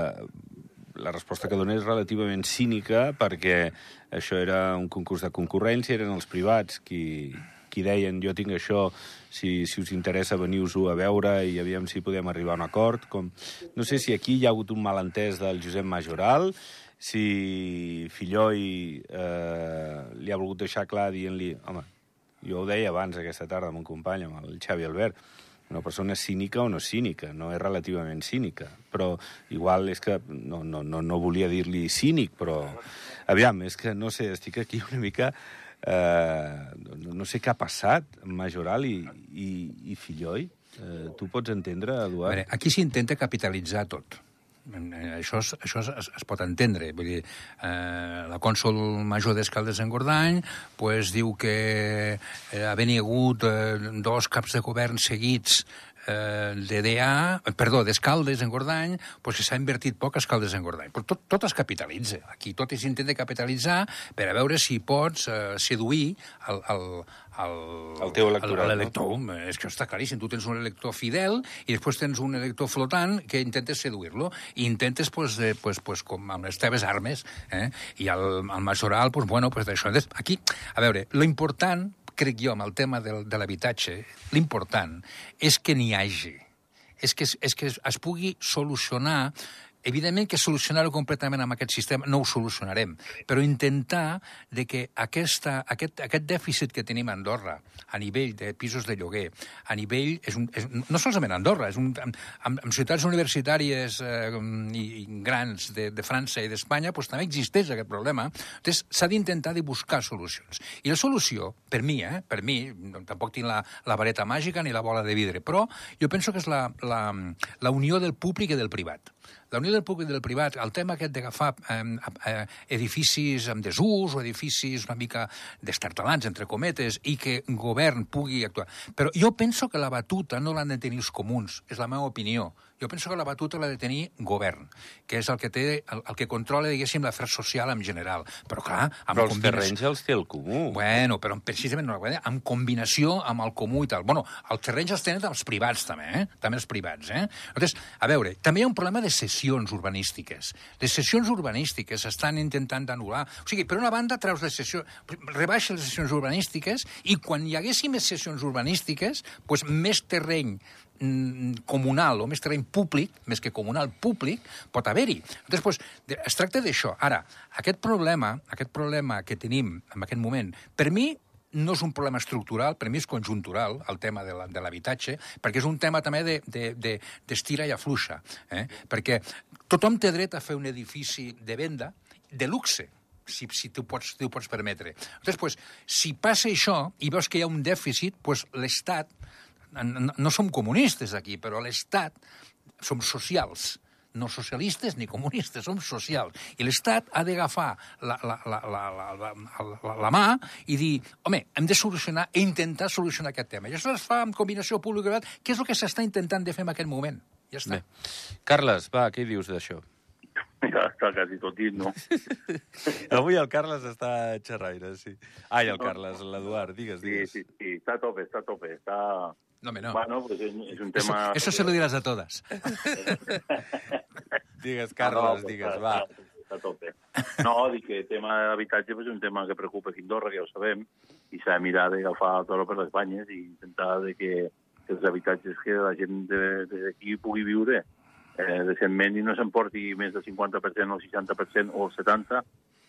la 1.00 1.14
resposta 1.16 1.48
que 1.50 1.58
dona 1.58 1.78
és 1.78 1.86
relativament 1.86 2.44
cínica 2.44 3.10
perquè 3.18 3.70
això 4.14 4.38
era 4.42 4.76
un 4.78 4.90
concurs 4.92 5.24
de 5.24 5.32
concurrència, 5.34 5.96
eren 5.96 6.12
els 6.14 6.28
privats 6.30 6.82
qui, 6.84 7.32
qui 7.70 7.84
deien 7.86 8.20
jo 8.24 8.34
tinc 8.36 8.52
això, 8.58 8.88
si, 9.30 9.66
si 9.70 9.82
us 9.84 9.94
interessa 9.96 10.40
veniu-ho 10.40 10.90
a 10.90 10.98
veure 10.98 11.40
i 11.48 11.60
aviam 11.62 11.88
si 11.88 12.04
podem 12.06 12.28
arribar 12.28 12.58
a 12.58 12.62
un 12.62 12.68
acord. 12.68 13.08
Com... 13.10 13.32
No 13.76 13.88
sé 13.88 14.02
si 14.02 14.14
aquí 14.14 14.40
hi 14.40 14.46
ha 14.46 14.54
hagut 14.54 14.74
un 14.76 14.84
malentès 14.84 15.40
del 15.42 15.62
Josep 15.64 15.86
Majoral, 15.86 16.52
si 17.00 18.08
Filloi 18.12 19.00
eh, 19.08 20.00
li 20.20 20.32
ha 20.34 20.38
volgut 20.38 20.66
deixar 20.66 20.84
clar 20.90 21.14
dient-li, 21.16 21.54
home, 21.72 21.86
jo 22.44 22.62
ho 22.62 22.66
deia 22.68 22.92
abans 22.92 23.18
aquesta 23.18 23.48
tarda 23.48 23.72
amb 23.72 23.80
un 23.80 23.88
company, 23.88 24.26
amb 24.28 24.44
el 24.44 24.60
Xavi 24.60 24.84
Albert, 24.88 25.16
una 25.70 25.82
persona 25.86 26.16
cínica 26.16 26.64
o 26.64 26.70
no 26.70 26.80
cínica, 26.82 27.32
no 27.32 27.52
és 27.54 27.62
relativament 27.62 28.24
cínica, 28.26 28.68
però 28.92 29.14
igual 29.54 29.88
és 29.94 30.02
que 30.02 30.18
no, 30.28 30.64
no, 30.66 30.82
no, 30.84 31.02
no 31.06 31.20
volia 31.22 31.48
dir-li 31.48 31.86
cínic, 31.94 32.34
però 32.36 32.64
aviam, 33.30 33.62
és 33.64 33.78
que 33.78 33.94
no 33.94 34.12
sé, 34.12 34.32
estic 34.36 34.60
aquí 34.66 34.84
una 34.90 35.02
mica... 35.02 35.34
Eh, 35.80 36.86
no, 37.08 37.26
sé 37.26 37.40
què 37.40 37.54
ha 37.54 37.58
passat 37.60 38.20
Majoral 38.28 38.88
i, 38.88 38.98
i, 39.32 39.50
i 39.92 40.00
Filloi. 40.00 40.48
Eh, 40.80 41.06
tu 41.18 41.30
pots 41.32 41.52
entendre, 41.54 41.96
Eduard? 42.06 42.36
veure, 42.36 42.48
aquí 42.52 42.72
s'intenta 42.74 43.16
capitalitzar 43.20 43.86
tot. 43.90 44.20
Eh, 44.70 45.16
Això, 45.18 45.40
es, 45.42 45.56
això 45.58 45.82
es, 45.82 46.10
es 46.20 46.26
pot 46.28 46.42
entendre. 46.46 46.92
Vull 46.94 47.08
dir, 47.14 47.20
eh, 47.24 48.22
la 48.30 48.38
cònsol 48.44 48.78
major 49.08 49.34
d'Escaldes 49.38 49.80
en 49.82 49.90
Gordany 49.90 50.42
pues, 50.78 51.14
diu 51.16 51.34
que 51.40 51.56
eh, 52.20 52.66
havent 52.70 52.94
hi 52.94 53.00
eh, 53.00 53.94
dos 54.06 54.30
caps 54.30 54.58
de 54.58 54.64
govern 54.66 55.00
seguits 55.02 55.64
eh, 56.10 56.56
d'EDA, 56.70 57.42
perdó, 57.60 57.84
d'Escaldes 57.86 58.42
en 58.46 58.52
Gordany, 58.54 58.98
pues 59.22 59.40
que 59.40 59.46
s'ha 59.46 59.60
invertit 59.60 59.98
poc 60.00 60.18
a 60.18 60.24
Escaldes 60.24 60.56
en 60.58 60.66
Gordany. 60.66 60.92
Però 60.96 61.06
tot, 61.06 61.26
tot 61.30 61.46
es 61.48 61.56
capitalitza. 61.58 62.24
Aquí 62.34 62.56
tot 62.58 62.74
s'intenta 62.80 63.16
capitalitzar 63.18 63.84
per 64.16 64.30
a 64.30 64.36
veure 64.38 64.60
si 64.62 64.80
pots 64.80 65.28
eh, 65.30 65.56
seduir 65.62 66.16
el, 66.50 66.62
el, 66.74 66.86
el, 67.44 67.56
El 68.06 68.14
teu 68.16 68.30
electorat, 68.32 68.68
l'elector 68.72 69.16
no? 69.20 69.36
És 69.50 69.60
que 69.60 69.70
està 69.70 69.88
claríssim. 69.90 70.20
Tu 70.22 70.30
tens 70.32 70.48
un 70.50 70.60
elector 70.60 70.94
fidel 70.96 71.40
i 71.66 71.76
després 71.76 72.00
tens 72.02 72.22
un 72.24 72.36
elector 72.40 72.70
flotant 72.72 73.20
que 73.30 73.42
intentes 73.44 73.82
seduir-lo 73.86 74.32
i 74.56 74.66
intentes, 74.68 75.12
pues, 75.14 75.38
eh, 75.40 75.56
pues, 75.60 75.82
pues, 75.86 76.04
com 76.04 76.32
amb 76.32 76.50
les 76.50 76.60
teves 76.62 76.84
armes, 76.88 77.26
eh? 77.52 77.70
i 77.98 78.10
el, 78.12 78.44
el 78.44 78.66
majoral, 78.66 79.12
pues, 79.12 79.28
bueno, 79.28 79.50
pues, 79.50 79.68
d'això. 79.68 79.92
Aquí, 80.20 80.40
a 80.76 80.82
veure, 80.82 81.08
lo 81.12 81.24
important, 81.24 81.90
crec 82.20 82.44
jo, 82.44 82.54
amb 82.54 82.68
el 82.68 82.76
tema 82.76 83.00
del, 83.04 83.24
de 83.30 83.40
l'habitatge, 83.40 83.96
l'important 84.36 85.00
és 85.40 85.60
que 85.64 85.76
n'hi 85.78 85.94
hagi. 85.96 86.36
És 87.00 87.16
que, 87.16 87.24
és 87.24 87.56
que 87.56 87.70
es 87.72 87.98
pugui 88.04 88.34
solucionar 88.44 89.32
Evidentment 89.84 90.28
que 90.28 90.38
solucionar-ho 90.38 90.92
completament 90.92 91.40
amb 91.44 91.56
aquest 91.56 91.72
sistema 91.72 92.08
no 92.12 92.20
ho 92.20 92.26
solucionarem, 92.28 92.98
però 93.28 93.40
intentar 93.44 94.20
de 94.52 94.66
que 94.68 94.82
aquesta, 95.00 95.62
aquest, 95.72 96.02
aquest 96.04 96.26
dèficit 96.28 96.74
que 96.76 96.84
tenim 96.84 97.08
a 97.08 97.16
Andorra 97.16 97.56
a 97.88 98.00
nivell 98.02 98.36
de 98.36 98.52
pisos 98.54 98.86
de 98.86 98.98
lloguer, 99.00 99.30
a 99.66 99.78
nivell... 99.80 100.18
És 100.28 100.36
un, 100.36 100.50
és, 100.54 100.68
no 100.68 101.00
solament 101.00 101.32
a 101.32 101.40
Andorra, 101.40 101.70
és 101.72 101.80
un, 101.80 101.94
amb, 102.04 102.18
amb, 102.50 102.66
ciutats 102.76 103.06
universitàries 103.08 104.02
eh, 104.04 104.36
i, 104.76 104.84
i 105.02 105.06
grans 105.26 105.70
de, 105.76 105.90
de 105.96 106.06
França 106.06 106.44
i 106.44 106.52
d'Espanya 106.52 106.92
doncs 106.92 107.10
també 107.12 107.26
existeix 107.26 107.72
aquest 107.72 107.90
problema. 107.90 108.28
S'ha 108.68 109.08
d'intentar 109.10 109.56
de 109.56 109.64
buscar 109.66 110.02
solucions. 110.06 110.60
I 110.84 110.92
la 110.92 111.00
solució, 111.00 111.54
per 111.72 111.82
mi, 111.88 112.02
eh, 112.04 112.20
per 112.28 112.42
mi, 112.44 112.60
tampoc 113.08 113.32
tinc 113.38 113.48
la, 113.48 113.62
la 113.88 113.98
vareta 114.00 114.28
màgica 114.28 114.64
ni 114.66 114.76
la 114.76 114.84
bola 114.86 115.06
de 115.08 115.16
vidre, 115.16 115.40
però 115.40 115.64
jo 116.02 116.12
penso 116.12 116.36
que 116.36 116.44
és 116.44 116.52
la, 116.52 116.68
la, 116.84 117.02
la 117.64 117.74
unió 117.74 118.04
del 118.04 118.14
públic 118.14 118.52
i 118.52 118.60
del 118.60 118.70
privat. 118.74 119.16
La 119.50 119.58
unió 119.58 119.72
del 119.74 119.84
públic 119.84 120.10
i 120.10 120.14
del 120.14 120.22
privat, 120.22 120.60
el 120.62 120.72
tema 120.72 120.94
aquest 120.94 121.14
d'agafar 121.16 121.52
eh, 121.74 121.82
eh, 122.30 122.46
edificis 122.78 123.48
en 123.50 123.64
desús 123.66 124.14
o 124.14 124.22
edificis 124.22 124.86
una 124.86 124.98
mica 125.00 125.26
destartalants, 125.66 126.28
entre 126.30 126.46
cometes, 126.46 127.00
i 127.10 127.18
que 127.18 127.40
govern 127.50 128.06
pugui 128.06 128.44
actuar. 128.46 128.68
Però 128.96 129.10
jo 129.16 129.34
penso 129.38 129.70
que 129.70 129.82
la 129.82 129.90
batuta 129.90 130.40
no 130.40 130.54
l'han 130.54 130.76
de 130.76 130.78
tenir 130.78 131.02
els 131.02 131.12
comuns, 131.12 131.64
és 131.70 131.82
la 131.82 131.90
meva 131.90 132.10
opinió. 132.12 132.52
Jo 132.80 132.88
penso 132.88 133.10
que 133.10 133.18
la 133.20 133.26
batuta 133.28 133.60
l'ha 133.60 133.68
de 133.68 133.78
tenir 133.78 134.12
govern, 134.20 134.70
que 135.06 135.20
és 135.20 135.28
el 135.30 135.38
que 135.38 135.50
té 135.52 135.64
el, 135.92 136.00
el 136.08 136.16
que 136.16 136.28
controla, 136.32 136.70
diguéssim, 136.72 137.04
l'afer 137.04 137.28
social 137.28 137.70
en 137.74 137.82
general. 137.84 138.24
Però, 138.48 138.64
clar, 138.64 138.86
amb 139.06 139.18
Però 139.20 139.26
els 139.28 139.34
combinació- 139.34 139.52
terrenys 139.52 139.82
els 139.90 140.04
té 140.08 140.14
el 140.16 140.24
comú. 140.32 140.72
Bueno, 140.74 141.20
però 141.20 141.36
precisament 141.44 141.88
no, 141.90 141.98
amb 142.00 142.44
combinació 142.44 143.18
amb 143.28 143.44
el 143.44 143.54
comú 143.54 143.84
i 143.84 143.88
tal. 143.92 144.04
Bueno, 144.08 144.24
els 144.50 144.62
terrenys 144.64 144.92
els 144.96 145.04
tenen 145.04 145.26
els 145.28 145.44
privats, 145.44 145.84
també, 145.86 146.08
eh? 146.22 146.26
També 146.40 146.56
els 146.56 146.66
privats, 146.66 147.10
eh? 147.12 147.26
Llavors, 147.56 147.76
a 148.00 148.08
veure, 148.08 148.36
també 148.42 148.62
hi 148.62 148.64
ha 148.64 148.72
un 148.72 148.76
problema 148.76 149.02
de 149.02 149.10
cessions 149.12 149.72
urbanístiques. 149.76 150.54
Les 150.80 150.94
cessions 150.94 151.28
urbanístiques 151.30 152.02
s'estan 152.08 152.38
intentant 152.40 152.88
d'anul·lar. 152.88 153.26
O 153.44 153.48
sigui, 153.50 153.66
per 153.68 153.78
una 153.78 153.92
banda, 153.92 154.18
treus 154.18 154.42
les 154.42 154.56
cessions... 154.56 154.86
Rebaixa 155.36 155.74
les 155.76 155.84
cessions 155.84 156.12
urbanístiques 156.16 156.86
i 157.12 157.18
quan 157.20 157.44
hi 157.46 157.58
haguessin 157.60 157.92
més 157.92 158.08
cessions 158.08 158.42
urbanístiques, 158.44 159.26
doncs 159.50 159.68
més 159.68 160.02
terreny 160.08 160.56
comunal 161.66 162.22
o 162.22 162.28
més 162.28 162.42
terreny 162.44 162.64
públic, 162.64 163.12
més 163.26 163.40
que 163.42 163.52
comunal 163.56 163.90
públic, 163.90 164.42
pot 164.72 164.88
haver-hi. 164.88 165.22
Llavors, 165.48 165.64
pues, 165.64 165.80
de- 166.08 166.20
es 166.26 166.36
tracta 166.36 166.62
d'això. 166.62 166.96
Ara, 167.00 167.24
aquest 167.58 167.80
problema, 167.80 168.40
aquest 168.50 168.70
problema 168.72 169.24
que 169.24 169.36
tenim 169.36 169.82
en 169.96 170.04
aquest 170.04 170.20
moment, 170.22 170.54
per 170.76 170.92
mi 170.92 171.18
no 171.52 171.74
és 171.74 171.82
un 171.82 171.92
problema 171.94 172.20
estructural, 172.20 172.76
per 172.78 172.90
mi 172.92 173.00
és 173.00 173.08
conjuntural, 173.08 173.80
el 173.90 173.98
tema 173.98 174.24
de 174.24 174.62
l'habitatge, 174.62 175.18
perquè 175.42 175.58
és 175.58 175.66
un 175.66 175.80
tema 175.80 176.02
també 176.02 176.24
de- 176.24 176.42
de- 176.46 176.76
de- 176.76 177.00
d'estira 177.26 177.64
de, 177.64 177.70
i 177.70 177.72
afluixa. 177.74 178.22
Eh? 178.52 178.68
Perquè 178.88 179.20
tothom 179.68 179.98
té 179.98 180.12
dret 180.12 180.36
a 180.36 180.42
fer 180.42 180.56
un 180.56 180.66
edifici 180.68 181.32
de 181.42 181.56
venda 181.56 181.94
de 182.30 182.48
luxe, 182.48 182.88
si, 183.26 183.48
si 183.52 183.70
tu 183.70 183.84
pots, 183.86 184.16
tu 184.18 184.30
pots 184.30 184.48
permetre. 184.48 184.94
Llavors, 185.24 185.38
pues, 185.38 185.58
si 185.88 186.14
passa 186.14 186.50
això 186.50 186.92
i 187.00 187.10
veus 187.10 187.28
que 187.28 187.40
hi 187.40 187.42
ha 187.42 187.48
un 187.48 187.64
dèficit, 187.64 188.14
pues, 188.22 188.46
l'Estat, 188.54 189.08
no, 189.84 190.14
no 190.18 190.32
som 190.32 190.50
comunistes 190.50 191.14
aquí, 191.18 191.38
però 191.38 191.62
l'Estat 191.64 192.16
som 192.82 193.02
socials, 193.02 193.78
no 194.20 194.26
socialistes 194.32 194.96
ni 194.98 195.06
comunistes, 195.08 195.66
som 195.68 195.78
socials. 195.84 196.34
I 196.58 196.66
l'Estat 196.66 197.12
ha 197.14 197.22
d'agafar 197.24 197.68
la, 198.02 198.16
la, 198.24 198.40
la, 198.50 198.60
la, 198.66 198.84
la, 198.96 199.10
la, 199.20 199.34
la, 199.84 199.94
la 200.02 200.10
mà 200.12 200.24
i 200.68 200.78
dir, 200.80 200.96
home, 201.28 201.44
hem 201.54 201.68
de 201.70 201.76
solucionar, 201.78 202.26
i 202.34 202.42
intentar 202.42 202.90
solucionar 202.90 203.30
aquest 203.36 203.52
tema. 203.54 203.70
I 203.70 203.78
això 203.78 203.94
es 203.94 204.02
fa 204.08 204.24
en 204.26 204.34
combinació 204.34 204.80
públic-privat, 204.82 205.28
que 205.44 205.54
és 205.54 205.62
el 205.62 205.68
que 205.70 205.78
s'està 205.78 206.02
intentant 206.06 206.44
de 206.48 206.56
fer 206.58 206.66
en 206.66 206.74
aquest 206.74 206.90
moment. 206.90 207.22
Ja 207.54 207.62
està. 207.62 207.78
Bé. 207.80 208.40
Carles, 208.50 208.90
va, 208.94 209.08
què 209.14 209.28
dius 209.30 209.48
d'això? 209.52 209.78
Ja 210.60 210.82
està 210.90 211.10
quasi 211.16 211.38
tot 211.40 211.56
dit, 211.56 211.74
no? 211.78 211.94
Avui 213.16 213.38
el 213.40 213.48
Carles 213.52 213.86
està 213.88 214.10
xerraire, 214.46 214.92
sí. 215.00 215.14
Ai, 215.50 215.70
el 215.72 215.80
Carles, 215.80 216.20
l'Eduard, 216.22 216.76
digues, 216.76 217.00
Sí, 217.02 217.08
digues. 217.14 217.32
sí, 217.32 217.44
sí, 217.58 217.78
està 217.80 217.96
a 217.96 218.02
tope, 218.02 218.26
està 218.28 218.42
a 218.42 218.46
tope. 218.48 218.74
Està... 218.76 218.98
No, 219.62 219.72
home, 219.72 219.82
no. 219.82 219.92
Bueno, 219.92 220.26
pues 220.26 220.40
és, 220.40 220.54
és 220.72 220.80
un 220.80 220.92
Eso, 220.94 221.12
tema... 221.12 221.34
eso 221.36 221.52
se 221.52 221.64
lo 221.64 221.72
dirás 221.72 221.94
a 221.94 222.02
todas. 222.02 222.44
Digues, 224.64 224.94
Carles, 224.94 225.44
no, 225.44 225.48
digues, 225.48 225.82
va. 225.82 226.06
A 226.50 226.58
tope. 226.58 226.94
No, 227.44 227.70
dic 227.70 227.86
que 227.86 228.00
el 228.00 228.08
tema 228.08 228.40
de 228.40 228.48
l'habitatge 228.50 228.96
és 228.96 229.12
un 229.12 229.20
tema 229.20 229.46
que 229.48 229.56
preocupa 229.56 229.92
aquí 229.92 230.02
a 230.02 230.08
Andorra, 230.08 230.32
que 230.32 230.40
ja 230.40 230.44
ho 230.44 230.50
sabem, 230.50 230.82
i 231.32 231.40
s'ha 231.44 231.60
de 231.60 231.64
mirar 231.64 231.90
d'agafar 231.94 232.40
el 232.40 232.48
toro 232.50 232.66
per 232.66 232.80
les 232.80 232.90
banyes 232.92 233.30
i 233.30 233.44
intentar 233.44 234.00
de 234.04 234.16
que, 234.18 234.50
que 234.88 234.96
els 234.96 235.06
habitatges 235.06 235.60
que 235.64 235.78
la 235.78 235.94
gent 236.00 236.26
d'aquí 236.32 237.20
pugui 237.22 237.46
viure 237.48 237.84
eh, 237.84 238.62
decentment 238.72 239.20
i 239.20 239.26
no 239.28 239.36
s'emporti 239.38 239.92
més 240.00 240.16
del 240.16 240.26
50% 240.26 240.90
o 240.90 240.98
el 240.98 241.06
60% 241.06 241.76
o 241.76 241.88
el 241.88 241.96
70% 241.96 242.44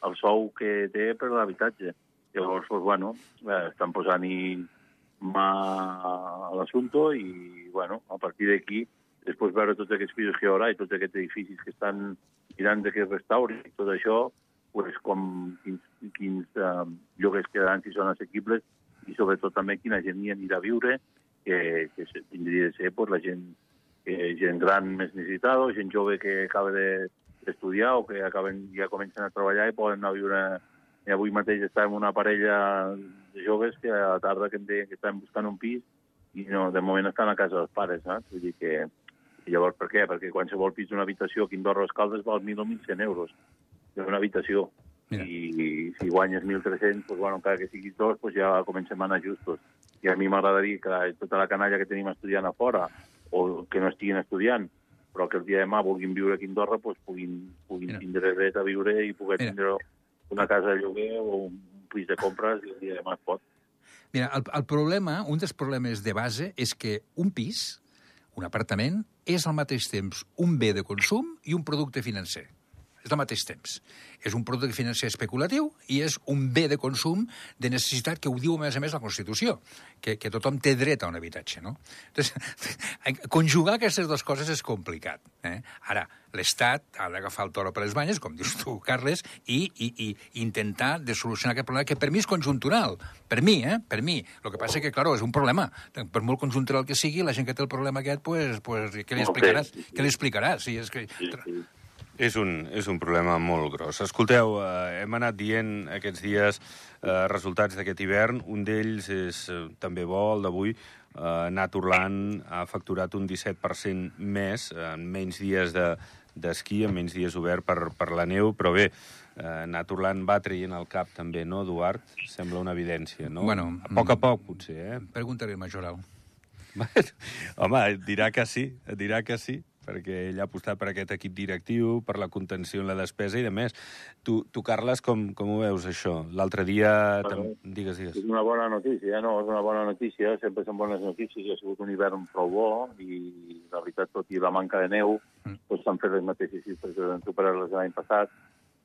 el 0.09 0.17
sou 0.17 0.49
que 0.57 0.89
té 0.95 1.13
per 1.19 1.29
l'habitatge. 1.33 1.93
Llavors, 2.33 2.67
pues, 2.69 2.83
bueno, 2.83 3.15
eh, 3.45 3.67
estan 3.69 3.93
posant-hi 3.93 4.39
mà 5.21 5.49
a 6.11 6.51
l'assumpte 6.57 7.11
i, 7.17 7.69
bueno, 7.73 8.03
a 8.09 8.19
partir 8.19 8.49
d'aquí, 8.51 8.87
després 9.27 9.55
veure 9.55 9.77
tots 9.77 9.93
aquests 9.93 10.17
pisos 10.17 10.37
que 10.41 10.47
hi 10.47 10.51
haurà 10.51 10.71
i 10.71 10.79
tots 10.79 10.93
aquests 10.97 11.19
edificis 11.21 11.61
que 11.65 11.75
estan 11.75 12.17
mirant 12.57 12.83
de 12.83 12.93
que 12.93 13.05
i 13.05 13.73
tot 13.77 13.89
això, 13.89 14.31
pues, 14.73 14.97
com 15.03 15.57
quins, 15.65 15.81
quins 16.17 16.47
uh, 16.57 16.87
lloguers 17.19 17.49
quedaran 17.53 17.83
si 17.83 17.93
són 17.93 18.09
assequibles 18.09 18.63
i 19.09 19.15
sobretot 19.17 19.55
també 19.55 19.79
quina 19.79 20.01
gent 20.05 20.23
hi 20.23 20.33
anirà 20.33 20.59
a 20.59 20.65
viure, 20.65 20.99
que, 21.45 21.89
que 21.97 22.05
tindria 22.31 22.69
de 22.69 22.73
ser 22.77 22.93
pues, 22.93 23.11
la 23.11 23.21
gent, 23.21 23.45
que, 24.05 24.35
gent 24.41 24.61
gran 24.63 24.95
més 24.97 25.15
necessitada 25.15 25.71
gent 25.77 25.93
jove 25.93 26.19
que 26.19 26.45
acaba 26.45 26.73
d'estudiar 26.73 27.95
de, 27.95 28.01
o 28.01 28.07
que 28.07 28.23
acaben, 28.25 28.69
ja 28.77 28.91
comencen 28.93 29.25
a 29.25 29.33
treballar 29.35 29.71
i 29.71 29.77
poden 29.77 30.01
anar 30.01 30.13
a 30.13 30.19
viure 30.19 30.43
i 31.09 31.15
avui 31.15 31.33
mateix 31.33 31.65
estàvem 31.65 31.97
una 31.97 32.13
parella 32.13 32.59
de 33.35 33.45
joves 33.45 33.77
que 33.83 33.91
a 33.91 34.17
la 34.17 34.21
tarda 34.21 34.51
que 34.51 34.59
em 34.61 34.67
deien 34.67 34.89
que 34.89 34.99
estaven 34.99 35.21
buscant 35.21 35.49
un 35.49 35.59
pis 35.59 35.83
i 36.35 36.45
no, 36.47 36.71
de 36.71 36.81
moment 36.81 37.11
estan 37.11 37.29
a 37.29 37.37
casa 37.39 37.57
dels 37.57 37.73
pares, 37.75 38.03
saps? 38.07 38.29
Vull 38.31 38.45
dir 38.49 38.55
que... 38.59 38.87
I 39.49 39.55
llavors, 39.55 39.75
per 39.81 39.89
què? 39.89 40.05
Perquè 40.07 40.29
qualsevol 40.31 40.75
pis 40.77 40.91
d'una 40.91 41.03
habitació 41.07 41.47
aquí 41.47 41.57
a 41.57 41.59
Andorra 41.59 41.87
les 41.87 41.95
Caldes 41.97 42.23
val 42.27 42.43
1.000 42.45 42.61
o 42.61 42.67
1.100 42.69 43.03
euros 43.07 43.33
d'una 43.97 44.19
habitació. 44.21 44.69
Mira. 45.11 45.25
I, 45.25 45.39
I 45.51 45.69
si 45.99 46.11
guanyes 46.13 46.45
1.300, 46.45 47.07
pues, 47.09 47.19
bueno, 47.19 47.41
encara 47.41 47.59
que 47.59 47.67
siguis 47.69 47.97
dos, 47.97 48.19
pues 48.21 48.35
ja 48.35 48.63
comencem 48.65 49.01
a 49.01 49.09
anar 49.09 49.23
justos. 49.25 49.59
I 50.05 50.13
a 50.13 50.17
mi 50.17 50.29
m'agradaria 50.29 50.79
que 50.79 51.15
tota 51.19 51.41
la 51.41 51.49
canalla 51.49 51.81
que 51.81 51.89
tenim 51.89 52.13
estudiant 52.13 52.47
a 52.47 52.53
fora, 52.53 52.85
o 53.31 53.65
que 53.71 53.81
no 53.81 53.89
estiguin 53.89 54.21
estudiant, 54.21 54.69
però 55.13 55.27
que 55.29 55.41
el 55.41 55.45
dia 55.49 55.59
de 55.59 55.67
demà 55.67 55.83
vulguin 55.83 56.15
viure 56.15 56.37
aquí 56.37 56.47
a 56.47 56.53
Andorra, 56.53 56.79
pues, 56.79 56.99
puguin, 57.05 57.51
puguin 57.67 57.97
Mira. 57.97 57.99
tindre 58.05 58.35
dret 58.37 58.57
a 58.57 58.63
viure 58.63 58.95
i 59.07 59.13
poder 59.13 59.41
Mira. 59.41 59.51
tindre 59.51 59.75
una 60.31 60.47
casa 60.47 60.77
de 60.77 60.83
lloguer 60.85 61.19
o 61.19 61.49
un 61.49 61.59
pis 61.93 62.09
de 62.09 62.17
compres 62.21 62.63
i 62.65 62.75
el 62.75 62.79
dia 62.81 62.95
de 62.95 63.03
demà 63.03 63.17
es 63.19 63.25
pot. 63.27 63.43
Mira, 64.15 64.31
el, 64.35 64.45
el 64.55 64.65
problema, 64.67 65.21
un 65.31 65.39
dels 65.39 65.55
problemes 65.55 66.03
de 66.07 66.15
base 66.17 66.51
és 66.59 66.75
que 66.75 67.01
un 67.21 67.31
pis, 67.35 67.81
un 68.39 68.47
apartament, 68.47 69.03
és 69.27 69.47
al 69.47 69.55
mateix 69.59 69.87
temps 69.91 70.25
un 70.43 70.57
bé 70.59 70.73
de 70.75 70.87
consum 70.87 71.37
i 71.45 71.55
un 71.55 71.63
producte 71.67 72.03
financer. 72.03 72.49
És 73.05 73.13
al 73.13 73.21
mateix 73.21 73.47
temps. 73.49 73.79
És 74.21 74.35
un 74.37 74.45
producte 74.45 74.77
financer 74.77 75.09
especulatiu 75.09 75.71
i 75.89 76.03
és 76.05 76.19
un 76.29 76.51
bé 76.53 76.67
de 76.69 76.77
consum 76.81 77.23
de 77.59 77.71
necessitat 77.73 78.21
que 78.21 78.29
ho 78.29 78.37
diu, 78.37 78.59
a 78.59 78.67
més 78.67 78.77
a 78.77 78.83
més, 78.85 78.93
la 78.93 79.01
Constitució, 79.01 79.57
que, 80.05 80.19
que 80.21 80.33
tothom 80.33 80.59
té 80.61 80.75
dret 80.77 81.03
a 81.03 81.09
un 81.09 81.17
habitatge, 81.17 81.63
no? 81.65 81.79
Entonces, 82.11 82.35
conjugar 83.37 83.79
aquestes 83.79 84.11
dues 84.11 84.25
coses 84.27 84.53
és 84.53 84.61
complicat. 84.67 85.25
Eh? 85.49 85.57
Ara, 85.89 86.05
l'Estat 86.37 87.01
ha 87.01 87.09
d'agafar 87.09 87.49
el 87.49 87.55
toro 87.57 87.73
per 87.73 87.87
les 87.87 87.97
banyes, 87.97 88.21
com 88.21 88.37
dius 88.37 88.53
tu, 88.61 88.77
Carles, 88.85 89.25
i, 89.47 89.63
i, 89.81 89.91
i 90.05 90.11
intentar 90.45 90.99
de 91.01 91.17
solucionar 91.17 91.57
aquest 91.57 91.71
problema, 91.73 91.89
que 91.89 91.97
per 91.97 92.13
mi 92.13 92.21
és 92.21 92.29
conjuntural. 92.29 93.01
Per 93.33 93.41
mi, 93.47 93.63
eh? 93.65 93.81
Per 93.89 94.03
mi. 94.05 94.21
El 94.45 94.53
que 94.53 94.61
passa 94.61 94.79
és 94.79 94.85
que, 94.85 94.93
claro, 94.95 95.17
és 95.17 95.25
un 95.25 95.33
problema. 95.33 95.71
Per 95.97 96.21
molt 96.21 96.45
conjuntural 96.45 96.85
que 96.85 96.99
sigui, 96.99 97.25
la 97.25 97.33
gent 97.33 97.49
que 97.49 97.57
té 97.57 97.65
el 97.65 97.73
problema 97.73 98.05
aquest, 98.05 98.21
pues, 98.27 98.61
pues, 98.61 99.01
què 99.01 99.17
li 99.17 99.25
explicaràs? 99.25 99.73
sí. 99.73 99.89
Què 99.97 100.05
li 100.05 100.13
explicaràs? 100.13 100.67
Sí, 100.69 100.77
és 100.77 100.93
que... 100.93 101.09
Sí, 101.17 101.33
sí. 101.49 101.61
És 102.21 102.37
un, 102.37 102.67
és 102.77 102.85
un 102.93 102.99
problema 103.01 103.39
molt 103.41 103.73
gros. 103.73 104.03
Escolteu, 104.05 104.59
eh, 104.61 105.01
hem 105.01 105.15
anat 105.17 105.39
dient 105.39 105.71
aquests 105.89 106.21
dies 106.21 106.59
eh, 106.61 107.27
resultats 107.33 107.79
d'aquest 107.79 108.03
hivern. 108.05 108.43
Un 108.45 108.67
d'ells 108.69 109.09
és 109.15 109.39
eh, 109.49 109.63
també 109.81 110.05
bo, 110.05 110.27
el 110.35 110.45
d'avui. 110.45 110.75
Eh, 110.75 111.49
Naturland 111.57 112.45
ha 112.53 112.67
facturat 112.69 113.17
un 113.17 113.25
17% 113.31 114.21
més 114.21 114.69
en 114.77 115.07
menys 115.17 115.41
dies 115.41 115.73
de 115.77 115.95
d'esquí, 116.41 116.85
en 116.87 116.93
menys 116.95 117.17
dies 117.17 117.35
obert 117.37 117.65
per, 117.67 117.91
per 117.99 118.13
la 118.15 118.25
neu, 118.29 118.53
però 118.57 118.71
bé, 118.77 118.87
eh, 118.91 119.65
Naturland 119.69 120.29
va 120.29 120.39
traient 120.45 120.77
el 120.77 120.87
cap 120.93 121.11
també, 121.17 121.43
no, 121.49 121.65
Eduard? 121.67 122.05
Sembla 122.31 122.61
una 122.63 122.77
evidència, 122.77 123.29
no? 123.33 123.43
Bueno, 123.49 123.67
a 123.83 123.91
poc 123.97 124.15
a 124.15 124.19
poc, 124.21 124.45
potser, 124.47 124.79
eh? 124.85 125.01
Pregunta-li 125.17 125.57
al 125.57 125.61
Majoral. 125.65 125.99
Home, 127.65 127.83
dirà 128.07 128.31
que 128.31 128.47
sí, 128.47 128.69
dirà 128.95 129.25
que 129.27 129.41
sí, 129.43 129.59
perquè 129.91 130.21
ell 130.31 130.41
ha 130.41 130.47
apostat 130.47 130.79
per 130.81 130.89
aquest 130.93 131.13
equip 131.19 131.35
directiu, 131.37 131.99
per 132.07 132.17
la 132.23 132.31
contenció 132.33 132.81
en 132.81 132.89
la 132.89 132.97
despesa 132.99 133.39
i 133.39 133.45
de 133.47 133.51
més. 133.51 133.75
Tu, 134.23 134.41
tu 134.55 134.63
Carles, 134.63 135.03
com, 135.03 135.29
com 135.35 135.51
ho 135.57 135.61
veus, 135.65 135.87
això? 135.91 136.21
L'altre 136.33 136.65
dia... 136.65 136.93
Bueno, 137.27 137.51
digues, 137.65 137.99
digues. 137.99 138.17
És 138.17 138.31
una 138.31 138.45
bona 138.47 138.69
notícia, 138.73 139.21
no? 139.21 139.37
És 139.43 139.51
una 139.51 139.61
bona 139.67 139.85
notícia, 139.89 140.37
sempre 140.41 140.65
són 140.65 140.79
bones 140.79 141.03
notícies. 141.05 141.51
Ha 141.51 141.59
sigut 141.61 141.83
un 141.83 141.91
hivern 141.91 142.29
prou 142.33 142.55
bo 142.55 142.71
i, 143.03 143.21
la 143.73 143.83
veritat, 143.83 144.15
tot 144.15 144.31
i 144.31 144.41
la 144.41 144.55
manca 144.55 144.81
de 144.81 144.95
neu, 144.97 145.19
Mm. 145.41 145.57
doncs 145.71 145.85
s'han 145.87 145.99
fet 146.01 146.13
les 146.13 146.25
mateixes 146.25 146.65
xifres 146.65 146.95
que 146.95 147.07
van 147.09 147.23
superar 147.25 147.55
les 147.57 147.71
de 147.71 147.79
l'any 147.79 147.95
passat. 147.97 148.29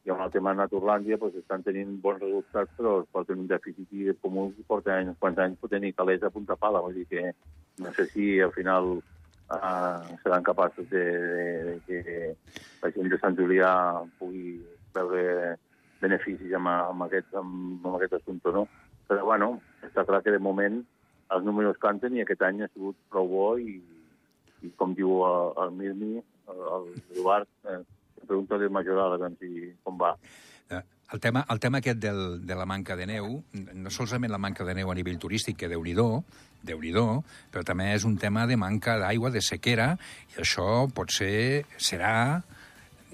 I 0.06 0.12
amb 0.14 0.22
el 0.22 0.32
tema 0.32 0.54
de 0.54 0.62
Naturlàndia 0.62 1.18
doncs, 1.18 1.36
estan 1.42 1.64
tenint 1.66 1.96
bons 2.02 2.22
resultats, 2.22 2.72
però 2.78 3.00
es 3.02 3.10
porten 3.12 3.42
un 3.42 3.50
dèficit 3.50 3.92
i 3.92 4.14
comú 4.22 4.46
i 4.54 4.64
porten 4.64 5.10
uns 5.12 5.20
quants 5.20 5.42
anys 5.42 5.58
per 5.60 5.72
tenir 5.74 5.96
calés 5.98 6.24
a 6.24 6.30
punta 6.30 6.56
pala. 6.56 6.80
Vull 6.86 6.94
dir 6.94 7.08
que 7.10 7.34
no 7.82 7.92
sé 7.98 8.06
si 8.14 8.40
al 8.40 8.54
final 8.56 9.02
uh, 9.50 10.02
seran 10.24 10.44
capaços 10.44 10.88
de, 10.90 11.04
de, 11.04 11.78
de 11.88 12.02
que 12.04 12.18
la 12.84 12.92
gent 12.96 13.12
de 13.12 13.20
Sant 13.22 13.38
Julià 13.38 13.72
pugui 14.20 14.58
veure 14.96 15.56
beneficis 16.02 16.54
amb, 16.58 16.72
amb, 16.72 17.06
aquest, 17.08 17.32
amb, 17.36 17.86
amb 17.86 17.98
aquest 17.98 18.18
assumpte, 18.20 18.54
no? 18.56 18.66
Però, 19.10 19.26
bueno, 19.28 19.52
està 19.86 20.06
clar 20.08 20.24
que 20.26 20.34
de 20.34 20.42
moment 20.42 20.82
els 21.36 21.46
números 21.46 21.78
canten 21.82 22.16
i 22.16 22.24
aquest 22.24 22.44
any 22.46 22.64
ha 22.64 22.72
sigut 22.72 22.98
prou 23.12 23.30
bo 23.30 23.46
i, 23.62 23.78
i 24.66 24.72
com 24.80 24.94
diu 24.98 25.22
el, 25.26 25.54
el 25.64 25.78
Mirni, 25.78 26.20
el, 26.52 26.66
el 26.78 26.90
Eduard, 27.16 27.50
eh, 27.70 27.82
pregunta-li 28.26 28.70
al 28.70 28.76
Majoral 28.76 29.18
si, 29.40 29.72
com 29.84 29.98
va. 30.02 30.16
Eh, 30.70 30.84
El 31.14 31.20
tema, 31.22 31.46
el 31.54 31.60
tema 31.62 31.78
aquest 31.78 32.00
del, 32.02 32.42
de 32.50 32.56
la 32.58 32.66
manca 32.66 32.96
de 32.98 33.06
neu, 33.06 33.44
no 33.54 33.92
solament 33.94 34.32
la 34.34 34.40
manca 34.42 34.66
de 34.66 34.74
neu 34.74 34.90
a 34.90 34.96
nivell 34.98 35.20
turístic, 35.22 35.60
que 35.62 35.70
déu-n'hi-do, 35.70 36.24
déu 36.66 36.82
nhi 36.82 36.94
però 37.52 37.64
també 37.64 37.94
és 37.94 38.04
un 38.06 38.18
tema 38.18 38.46
de 38.48 38.58
manca 38.58 38.98
d'aigua, 39.00 39.32
de 39.32 39.42
sequera, 39.42 39.98
i 40.36 40.42
això 40.42 40.88
pot 40.94 41.12
ser, 41.12 41.66
serà 41.78 42.42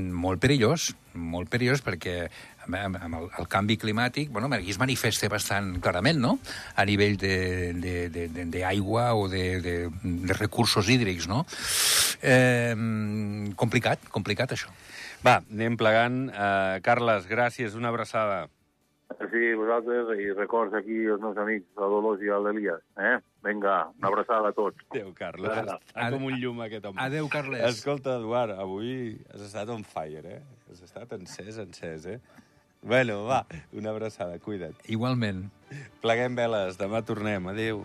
molt 0.01 0.41
perillós, 0.41 0.91
molt 1.13 1.49
perillós 1.51 1.81
perquè 1.83 2.29
amb, 2.65 2.97
el, 2.97 3.27
el 3.39 3.47
canvi 3.49 3.77
climàtic, 3.77 4.29
bueno, 4.31 4.49
aquí 4.55 4.71
es 4.71 4.79
manifesta 4.79 5.29
bastant 5.29 5.79
clarament, 5.81 6.19
no?, 6.21 6.37
a 6.75 6.85
nivell 6.85 7.17
d'aigua 7.19 9.11
o 9.17 9.27
de, 9.31 9.45
de, 9.61 9.75
de 10.03 10.37
recursos 10.37 10.89
hídrics, 10.89 11.27
no? 11.27 11.45
Eh, 12.21 12.75
complicat, 13.57 14.07
complicat, 14.13 14.55
això. 14.55 14.71
Va, 15.25 15.41
anem 15.53 15.77
plegant. 15.77 16.23
Uh, 16.31 16.79
Carles, 16.85 17.27
gràcies, 17.29 17.77
una 17.77 17.91
abraçada. 17.93 18.47
Sí, 19.19 19.53
vosaltres, 19.59 20.11
i 20.19 20.31
records 20.33 20.75
aquí 20.77 21.01
els 21.05 21.21
meus 21.23 21.37
amics, 21.41 21.67
la 21.79 21.89
Dolors 21.91 22.21
i 22.23 22.31
l'Elias. 22.31 22.83
Eh? 22.97 23.15
Vinga, 23.45 23.75
una 23.97 24.11
abraçada 24.11 24.51
a 24.51 24.55
tots. 24.57 24.77
Adéu, 24.91 25.11
Carles. 25.17 25.57
Està 25.57 26.09
com 26.13 26.27
un 26.29 26.37
llum, 26.41 26.61
aquest 26.65 26.85
home. 26.89 27.01
Adéu, 27.01 27.29
Carles. 27.31 27.63
Escolta, 27.71 28.17
Eduard, 28.21 28.55
avui 28.61 29.17
has 29.33 29.47
estat 29.47 29.71
on 29.73 29.83
fire, 29.87 30.37
eh? 30.37 30.41
Has 30.71 30.83
estat 30.87 31.15
encès, 31.17 31.57
encès, 31.63 32.07
eh? 32.15 32.19
Bueno, 32.81 33.23
va, 33.27 33.43
una 33.77 33.91
abraçada, 33.93 34.39
cuida't. 34.41 34.77
Igualment. 34.89 35.43
Pleguem 36.01 36.37
veles, 36.37 36.79
demà 36.81 37.03
tornem. 37.05 37.51
Adéu. 37.51 37.83